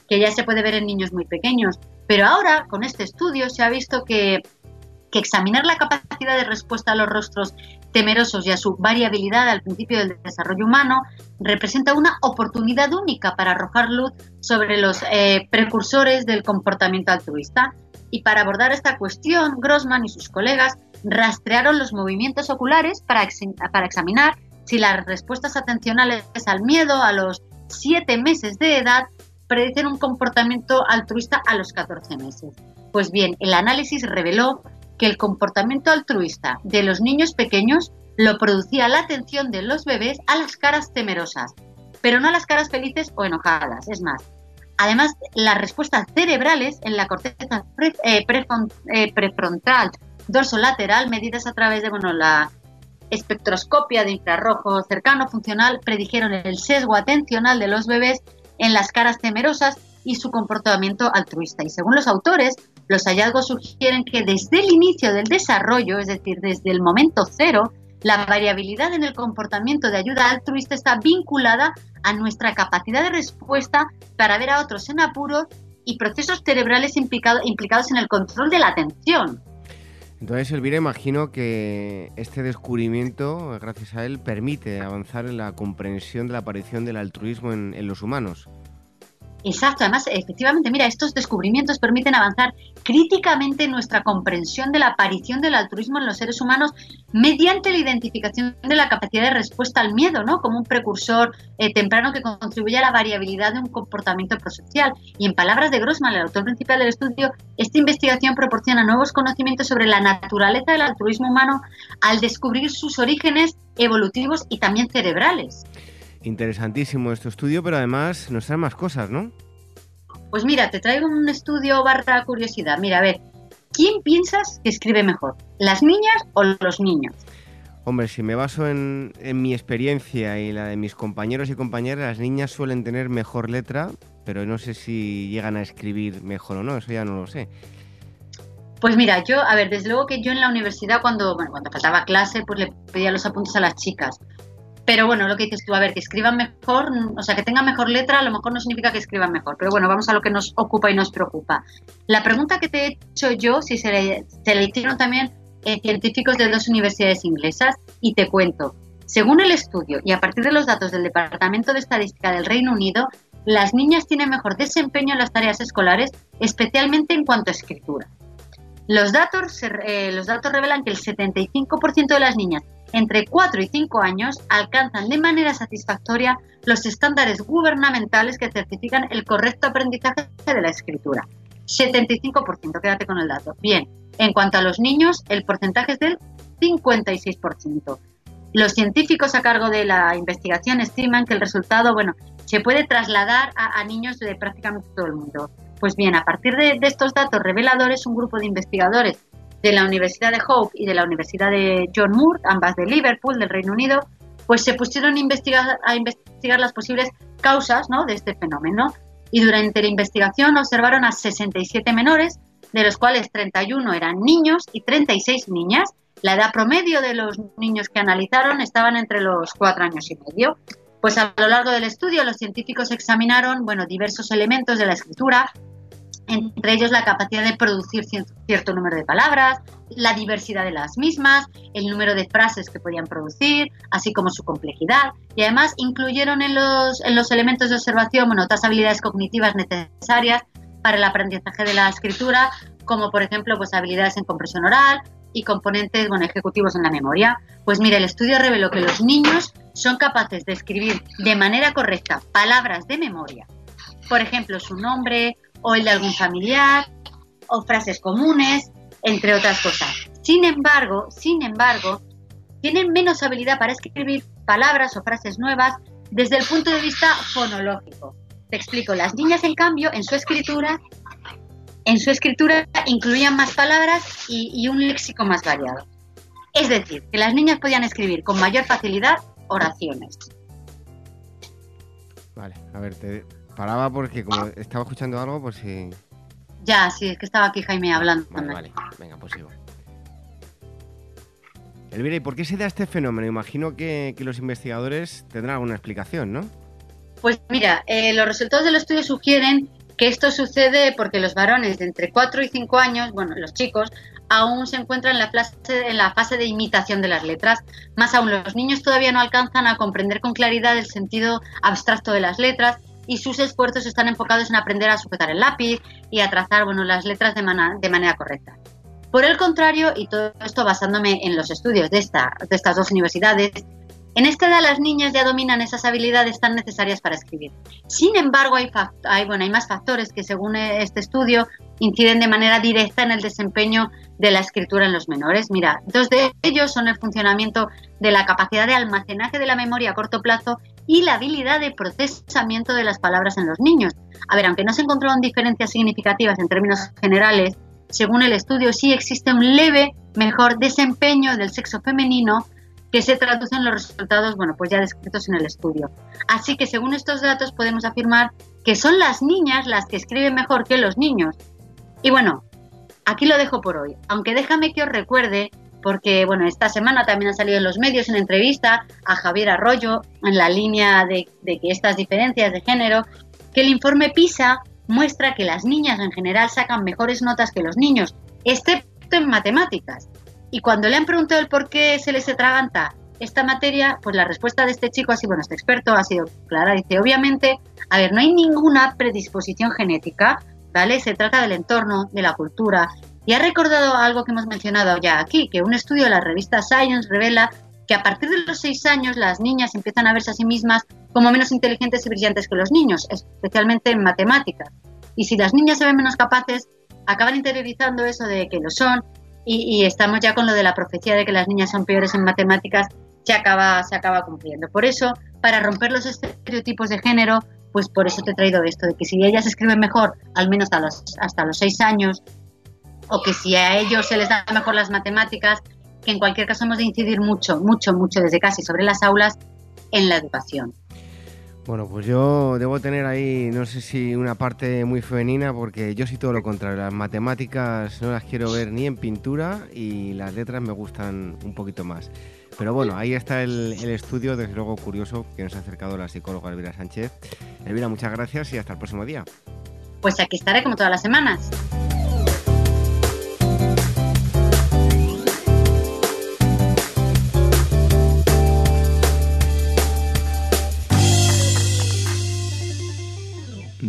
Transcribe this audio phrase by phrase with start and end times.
[0.07, 1.79] que ya se puede ver en niños muy pequeños.
[2.07, 4.41] Pero ahora, con este estudio, se ha visto que
[5.11, 7.53] que examinar la capacidad de respuesta a los rostros
[7.91, 11.01] temerosos y a su variabilidad al principio del desarrollo humano
[11.39, 17.73] representa una oportunidad única para arrojar luz sobre los eh, precursores del comportamiento altruista.
[18.11, 23.27] Y para abordar esta cuestión, Grossman y sus colegas rastrearon los movimientos oculares para,
[23.71, 29.05] para examinar si las respuestas atencionales al miedo a los siete meses de edad
[29.47, 32.55] predicen un comportamiento altruista a los 14 meses.
[32.91, 34.61] Pues bien, el análisis reveló
[34.99, 40.19] que el comportamiento altruista de los niños pequeños lo producía la atención de los bebés
[40.27, 41.53] a las caras temerosas,
[42.01, 43.87] pero no a las caras felices o enojadas.
[43.87, 44.21] Es más,
[44.77, 47.63] además, las respuestas cerebrales en la corteza
[48.03, 48.25] eh,
[48.93, 49.91] eh, prefrontal
[50.27, 52.51] dorsolateral, medidas a través de bueno, la
[53.09, 58.19] espectroscopia de infrarrojo cercano funcional, predijeron el sesgo atencional de los bebés
[58.59, 61.63] en las caras temerosas y su comportamiento altruista.
[61.63, 62.55] Y según los autores,
[62.89, 67.71] los hallazgos sugieren que desde el inicio del desarrollo, es decir, desde el momento cero,
[68.01, 73.87] la variabilidad en el comportamiento de ayuda altruista está vinculada a nuestra capacidad de respuesta
[74.17, 75.45] para ver a otros en apuros
[75.85, 79.43] y procesos cerebrales implicados en el control de la atención.
[80.19, 86.33] Entonces, Elvira, imagino que este descubrimiento, gracias a él, permite avanzar en la comprensión de
[86.33, 88.49] la aparición del altruismo en los humanos.
[89.43, 95.39] Exacto, además, efectivamente, mira, estos descubrimientos permiten avanzar críticamente en nuestra comprensión de la aparición
[95.39, 96.71] del altruismo en los seres humanos
[97.13, 100.39] mediante la identificación de la capacidad de respuesta al miedo, ¿no?
[100.39, 104.91] Como un precursor eh, temprano que contribuye a la variabilidad de un comportamiento prosocial.
[105.17, 109.67] Y en palabras de Grossman, el autor principal del estudio, esta investigación proporciona nuevos conocimientos
[109.67, 111.61] sobre la naturaleza del altruismo humano
[112.01, 115.63] al descubrir sus orígenes evolutivos y también cerebrales.
[116.23, 119.31] Interesantísimo este estudio, pero además nos trae más cosas, ¿no?
[120.31, 122.77] Pues mira, te traigo un estudio barra curiosidad.
[122.79, 123.21] Mira, a ver,
[123.71, 125.35] ¿quién piensas que escribe mejor?
[125.59, 127.15] ¿Las niñas o los niños?
[127.85, 132.09] Hombre, si me baso en, en, mi experiencia y la de mis compañeros y compañeras,
[132.09, 133.89] las niñas suelen tener mejor letra,
[134.25, 137.49] pero no sé si llegan a escribir mejor o no, eso ya no lo sé.
[138.79, 141.71] Pues mira, yo, a ver, desde luego que yo en la universidad cuando, bueno, cuando
[141.71, 144.19] faltaba clase, pues le pedía los apuntes a las chicas.
[144.89, 147.63] Pero bueno, lo que dices tú, a ver, que escriban mejor, o sea, que tengan
[147.63, 149.55] mejor letra, a lo mejor no significa que escriban mejor.
[149.55, 151.63] Pero bueno, vamos a lo que nos ocupa y nos preocupa.
[152.07, 154.25] La pregunta que te he hecho yo, si se le,
[154.63, 155.31] hicieron también
[155.63, 158.73] eh, científicos de dos universidades inglesas, y te cuento.
[159.05, 162.71] Según el estudio y a partir de los datos del Departamento de Estadística del Reino
[162.71, 163.09] Unido,
[163.45, 168.07] las niñas tienen mejor desempeño en las tareas escolares, especialmente en cuanto a escritura.
[168.89, 173.67] Los datos, eh, los datos revelan que el 75% de las niñas entre 4 y
[173.67, 180.59] 5 años alcanzan de manera satisfactoria los estándares gubernamentales que certifican el correcto aprendizaje de
[180.59, 181.27] la escritura.
[181.67, 183.55] 75%, quédate con el dato.
[183.61, 186.17] Bien, en cuanto a los niños, el porcentaje es del
[186.59, 187.99] 56%.
[188.53, 193.51] Los científicos a cargo de la investigación estiman que el resultado, bueno, se puede trasladar
[193.55, 195.51] a, a niños de prácticamente todo el mundo.
[195.79, 199.25] Pues bien, a partir de, estos datos reveladores, un grupo de investigadores
[199.63, 203.39] de la Universidad de Hope y de la Universidad de John Moore, ambas de Liverpool,
[203.39, 204.01] del Reino Unido,
[204.45, 205.79] pues se pusieron a investigar,
[206.59, 208.05] las posibles causas ¿no?
[208.05, 208.93] de este fenómeno.
[209.31, 212.39] Y durante la investigación observaron a 67 menores,
[212.73, 215.91] de los cuales 31 eran niños y 36 niñas.
[216.21, 220.57] La edad promedio de los niños que analizaron estaban entre los 4 años y medio.
[221.01, 225.49] Pues a lo largo del estudio los científicos examinaron bueno, diversos elementos de la escritura,
[226.29, 228.05] entre ellos la capacidad de producir
[228.45, 233.05] cierto número de palabras, la diversidad de las mismas, el número de frases que podían
[233.05, 235.11] producir, así como su complejidad.
[235.35, 240.43] Y además incluyeron en los, en los elementos de observación bueno, otras habilidades cognitivas necesarias
[240.83, 242.51] para el aprendizaje de la escritura,
[242.85, 245.01] como por ejemplo pues, habilidades en compresión oral
[245.33, 247.39] y componentes bueno, ejecutivos en la memoria.
[247.65, 252.21] Pues mire, el estudio reveló que los niños son capaces de escribir de manera correcta
[252.31, 253.47] palabras de memoria,
[254.09, 256.85] por ejemplo, su nombre o el de algún familiar
[257.47, 258.71] o frases comunes,
[259.03, 259.89] entre otras cosas.
[260.21, 262.01] Sin embargo, sin embargo,
[262.61, 265.75] tienen menos habilidad para escribir palabras o frases nuevas
[266.11, 268.15] desde el punto de vista fonológico.
[268.49, 270.79] Te explico, las niñas en cambio en su escritura
[271.85, 275.87] en su escritura incluían más palabras y, y un léxico más variado.
[276.53, 279.17] Es decir, que las niñas podían escribir con mayor facilidad
[279.47, 280.17] oraciones.
[282.35, 283.25] Vale, a ver, te
[283.59, 285.89] paraba porque como estaba escuchando algo, pues si...
[286.63, 288.25] Ya, sí, es que estaba aquí Jaime hablando.
[288.31, 289.49] Vale, vale, venga, pues sigo.
[291.91, 293.27] Elvira, ¿y por qué se da este fenómeno?
[293.27, 296.49] Imagino que, los investigadores tendrán alguna explicación, ¿no?
[297.19, 301.85] Pues mira, eh, los resultados del estudio sugieren que esto sucede porque los varones de
[301.85, 303.91] entre 4 y 5 años, bueno, los chicos,
[304.29, 307.59] aún se encuentran en la, fase, en la fase de imitación de las letras.
[307.97, 312.21] Más aún, los niños todavía no alcanzan a comprender con claridad el sentido abstracto de
[312.21, 312.77] las letras
[313.09, 316.83] y sus esfuerzos están enfocados en aprender a sujetar el lápiz y a trazar bueno,
[316.83, 318.55] las letras de, de manera correcta.
[319.11, 322.91] Por el contrario, y todo esto basándome en los estudios de, esta, de estas dos
[322.91, 323.51] universidades,
[324.19, 327.53] en esta edad las niñas ya dominan esas habilidades tan necesarias para escribir.
[327.87, 328.69] Sin embargo, hay,
[329.05, 331.47] hay, bueno, hay más factores que según este estudio
[331.79, 335.49] inciden de manera directa en el desempeño de la escritura en los menores.
[335.49, 337.69] Mira, dos de ellos son el funcionamiento
[338.01, 341.71] de la capacidad de almacenaje de la memoria a corto plazo y la habilidad de
[341.71, 343.93] procesamiento de las palabras en los niños.
[344.27, 347.55] A ver, aunque no se encontraron diferencias significativas en términos generales,
[347.87, 352.45] según el estudio sí existe un leve mejor desempeño del sexo femenino
[352.91, 355.91] que se traducen los resultados, bueno, pues ya descritos en el estudio.
[356.27, 358.31] Así que según estos datos podemos afirmar
[358.63, 361.35] que son las niñas las que escriben mejor que los niños.
[362.01, 362.43] Y bueno,
[363.05, 367.31] aquí lo dejo por hoy, aunque déjame que os recuerde, porque bueno, esta semana también
[367.31, 371.59] ha salido en los medios una entrevista a Javier Arroyo en la línea de, de
[371.59, 373.05] que estas diferencias de género,
[373.53, 377.77] que el informe PISA muestra que las niñas en general sacan mejores notas que los
[377.77, 380.08] niños, excepto en matemáticas.
[380.51, 384.25] Y cuando le han preguntado el por qué se les atraganta esta materia, pues la
[384.25, 386.73] respuesta de este chico, así bueno, este experto ha sido clara.
[386.73, 387.59] Dice, obviamente,
[387.89, 390.41] a ver, no hay ninguna predisposición genética,
[390.73, 390.99] ¿vale?
[390.99, 392.89] Se trata del entorno, de la cultura.
[393.25, 396.61] Y ha recordado algo que hemos mencionado ya aquí, que un estudio de la revista
[396.61, 397.51] Science revela
[397.87, 400.83] que a partir de los seis años las niñas empiezan a verse a sí mismas
[401.11, 404.69] como menos inteligentes y brillantes que los niños, especialmente en matemáticas.
[405.15, 406.69] Y si las niñas se ven menos capaces,
[407.07, 409.03] acaban interiorizando eso de que lo son
[409.51, 412.23] y, estamos ya con lo de la profecía de que las niñas son peores en
[412.23, 412.87] matemáticas,
[413.23, 414.67] se acaba, se acaba cumpliendo.
[414.69, 417.39] Por eso, para romper los estereotipos de género,
[417.71, 420.65] pues por eso te he traído esto, de que si ellas escriben mejor, al menos
[420.65, 422.21] hasta los, hasta los seis años,
[423.07, 425.61] o que si a ellos se les da mejor las matemáticas,
[426.03, 429.39] que en cualquier caso hemos de incidir mucho, mucho, mucho desde casi sobre las aulas
[429.91, 430.75] en la educación.
[431.69, 436.07] Bueno, pues yo debo tener ahí, no sé si una parte muy femenina, porque yo
[436.07, 436.77] sí todo lo contrario.
[436.79, 441.53] Las matemáticas no las quiero ver ni en pintura y las letras me gustan un
[441.53, 442.09] poquito más.
[442.57, 446.49] Pero bueno, ahí está el, estudio, desde luego curioso, que nos ha acercado la psicóloga
[446.49, 447.11] Elvira Sánchez.
[447.67, 449.23] Elvira, muchas gracias y hasta el próximo día.
[450.01, 451.51] Pues aquí estaré como todas las semanas.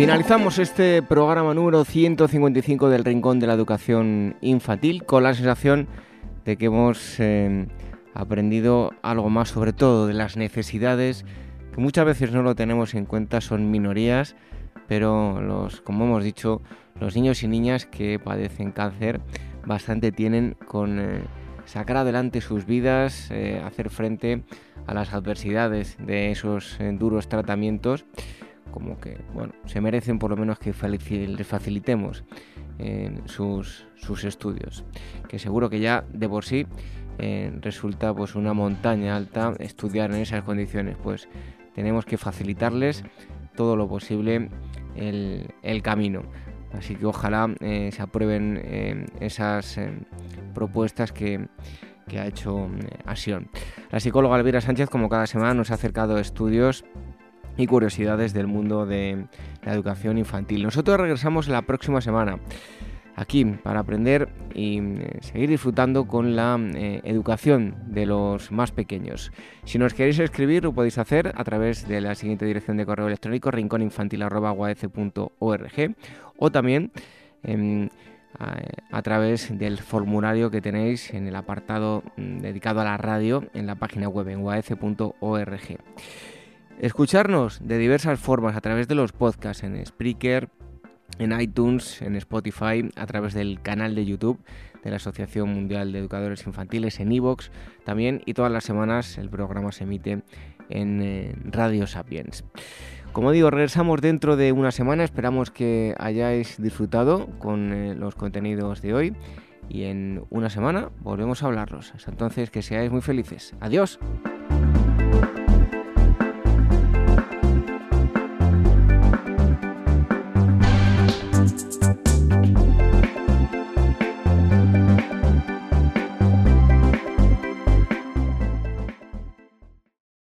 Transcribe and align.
Finalizamos 0.00 0.58
este 0.58 1.02
programa 1.02 1.52
número 1.52 1.84
155 1.84 2.88
del 2.88 3.04
Rincón 3.04 3.38
de 3.38 3.46
la 3.46 3.52
Educación 3.52 4.34
Infantil 4.40 5.04
con 5.04 5.24
la 5.24 5.34
sensación 5.34 5.88
de 6.46 6.56
que 6.56 6.64
hemos 6.64 7.20
eh, 7.20 7.66
aprendido 8.14 8.92
algo 9.02 9.28
más 9.28 9.50
sobre 9.50 9.74
todo 9.74 10.06
de 10.06 10.14
las 10.14 10.38
necesidades 10.38 11.26
que 11.74 11.82
muchas 11.82 12.06
veces 12.06 12.32
no 12.32 12.42
lo 12.42 12.54
tenemos 12.54 12.94
en 12.94 13.04
cuenta, 13.04 13.42
son 13.42 13.70
minorías, 13.70 14.36
pero 14.88 15.42
los, 15.42 15.82
como 15.82 16.06
hemos 16.06 16.24
dicho, 16.24 16.62
los 16.98 17.14
niños 17.14 17.42
y 17.42 17.48
niñas 17.48 17.84
que 17.84 18.18
padecen 18.18 18.72
cáncer 18.72 19.20
bastante 19.66 20.12
tienen 20.12 20.56
con 20.66 20.98
eh, 20.98 21.20
sacar 21.66 21.98
adelante 21.98 22.40
sus 22.40 22.64
vidas, 22.64 23.30
eh, 23.30 23.62
hacer 23.62 23.90
frente 23.90 24.44
a 24.86 24.94
las 24.94 25.12
adversidades 25.12 25.98
de 25.98 26.30
esos 26.30 26.78
duros 26.98 27.28
tratamientos 27.28 28.06
como 28.70 28.98
que, 28.98 29.18
bueno, 29.34 29.52
se 29.66 29.80
merecen 29.80 30.18
por 30.18 30.30
lo 30.30 30.36
menos 30.36 30.58
que 30.58 30.72
les 30.72 31.46
facilitemos 31.46 32.24
sus, 33.26 33.86
sus, 33.96 34.24
estudios. 34.24 34.84
Que 35.28 35.38
seguro 35.38 35.68
que 35.68 35.80
ya 35.80 36.04
de 36.12 36.28
por 36.28 36.44
sí 36.44 36.66
eh, 37.22 37.52
resulta 37.60 38.14
pues 38.14 38.34
una 38.34 38.54
montaña 38.54 39.14
alta 39.14 39.52
estudiar 39.58 40.10
en 40.10 40.22
esas 40.22 40.42
condiciones. 40.42 40.96
Pues 41.02 41.28
tenemos 41.74 42.06
que 42.06 42.16
facilitarles 42.16 43.04
todo 43.56 43.76
lo 43.76 43.88
posible 43.88 44.48
el, 44.96 45.82
camino. 45.82 46.22
Así 46.72 46.96
que 46.96 47.04
ojalá 47.04 47.54
eh, 47.60 47.90
se 47.92 48.00
aprueben 48.00 48.58
eh, 48.64 49.06
esas 49.20 49.78
propuestas 50.54 51.12
que, 51.12 51.46
que 52.08 52.18
ha 52.18 52.26
hecho 52.26 52.70
Asion. 53.04 53.50
La 53.90 54.00
psicóloga 54.00 54.38
Elvira 54.38 54.62
Sánchez, 54.62 54.88
como 54.88 55.10
cada 55.10 55.26
semana, 55.26 55.52
nos 55.52 55.70
ha 55.70 55.74
acercado 55.74 56.18
estudios 56.18 56.86
y 57.60 57.66
curiosidades 57.66 58.32
del 58.32 58.46
mundo 58.46 58.86
de 58.86 59.26
la 59.62 59.72
educación 59.72 60.16
infantil. 60.18 60.62
Nosotros 60.62 60.98
regresamos 60.98 61.48
la 61.48 61.62
próxima 61.62 62.00
semana 62.00 62.38
aquí 63.16 63.44
para 63.44 63.80
aprender 63.80 64.28
y 64.54 64.78
eh, 64.78 65.18
seguir 65.20 65.50
disfrutando 65.50 66.06
con 66.06 66.36
la 66.36 66.56
eh, 66.74 67.00
educación 67.04 67.74
de 67.86 68.06
los 68.06 68.50
más 68.50 68.72
pequeños. 68.72 69.30
Si 69.64 69.76
nos 69.78 69.92
queréis 69.94 70.18
escribir 70.18 70.64
lo 70.64 70.72
podéis 70.72 70.98
hacer 70.98 71.32
a 71.36 71.44
través 71.44 71.86
de 71.86 72.00
la 72.00 72.14
siguiente 72.14 72.46
dirección 72.46 72.78
de 72.78 72.86
correo 72.86 73.08
electrónico 73.08 73.50
rincóninfantil.org 73.50 75.94
o 76.38 76.50
también 76.50 76.92
em, 77.42 77.90
a, 78.90 79.02
través 79.02 79.58
del 79.58 79.76
formulario 79.78 80.50
que 80.50 80.62
tenéis 80.62 81.12
en 81.12 81.26
el 81.26 81.36
apartado 81.36 82.02
mm, 82.16 82.38
dedicado 82.38 82.80
a 82.80 82.84
la 82.84 82.96
radio 82.96 83.44
en 83.54 83.66
la 83.66 83.74
página 83.74 84.08
web 84.08 84.28
en. 84.28 85.80
Escucharnos 86.80 87.60
de 87.62 87.76
diversas 87.76 88.18
formas 88.18 88.56
a 88.56 88.62
través 88.62 88.88
de 88.88 88.94
los 88.94 89.12
podcasts 89.12 89.64
en 89.64 89.84
Spreaker, 89.84 90.48
en 91.18 91.38
iTunes, 91.38 92.00
en 92.00 92.16
Spotify, 92.16 92.88
a 92.96 93.04
través 93.04 93.34
del 93.34 93.60
canal 93.60 93.94
de 93.94 94.06
YouTube 94.06 94.40
de 94.82 94.88
la 94.88 94.96
Asociación 94.96 95.50
Mundial 95.50 95.92
de 95.92 95.98
Educadores 95.98 96.46
Infantiles, 96.46 96.98
en 96.98 97.12
Evox 97.12 97.50
también, 97.84 98.22
y 98.24 98.32
todas 98.32 98.50
las 98.50 98.64
semanas 98.64 99.18
el 99.18 99.28
programa 99.28 99.72
se 99.72 99.84
emite 99.84 100.22
en 100.70 101.02
eh, 101.02 101.34
Radio 101.44 101.86
Sapiens. 101.86 102.44
Como 103.12 103.30
digo, 103.30 103.50
regresamos 103.50 104.00
dentro 104.00 104.36
de 104.36 104.52
una 104.52 104.70
semana, 104.70 105.04
esperamos 105.04 105.50
que 105.50 105.94
hayáis 105.98 106.56
disfrutado 106.62 107.26
con 107.40 107.74
eh, 107.74 107.94
los 107.94 108.14
contenidos 108.14 108.80
de 108.80 108.94
hoy 108.94 109.16
y 109.68 109.82
en 109.82 110.24
una 110.30 110.48
semana 110.48 110.88
volvemos 111.00 111.42
a 111.42 111.46
hablarlos. 111.46 111.92
Hasta 111.94 112.10
entonces, 112.10 112.50
que 112.50 112.62
seáis 112.62 112.90
muy 112.90 113.02
felices. 113.02 113.54
Adiós. 113.60 113.98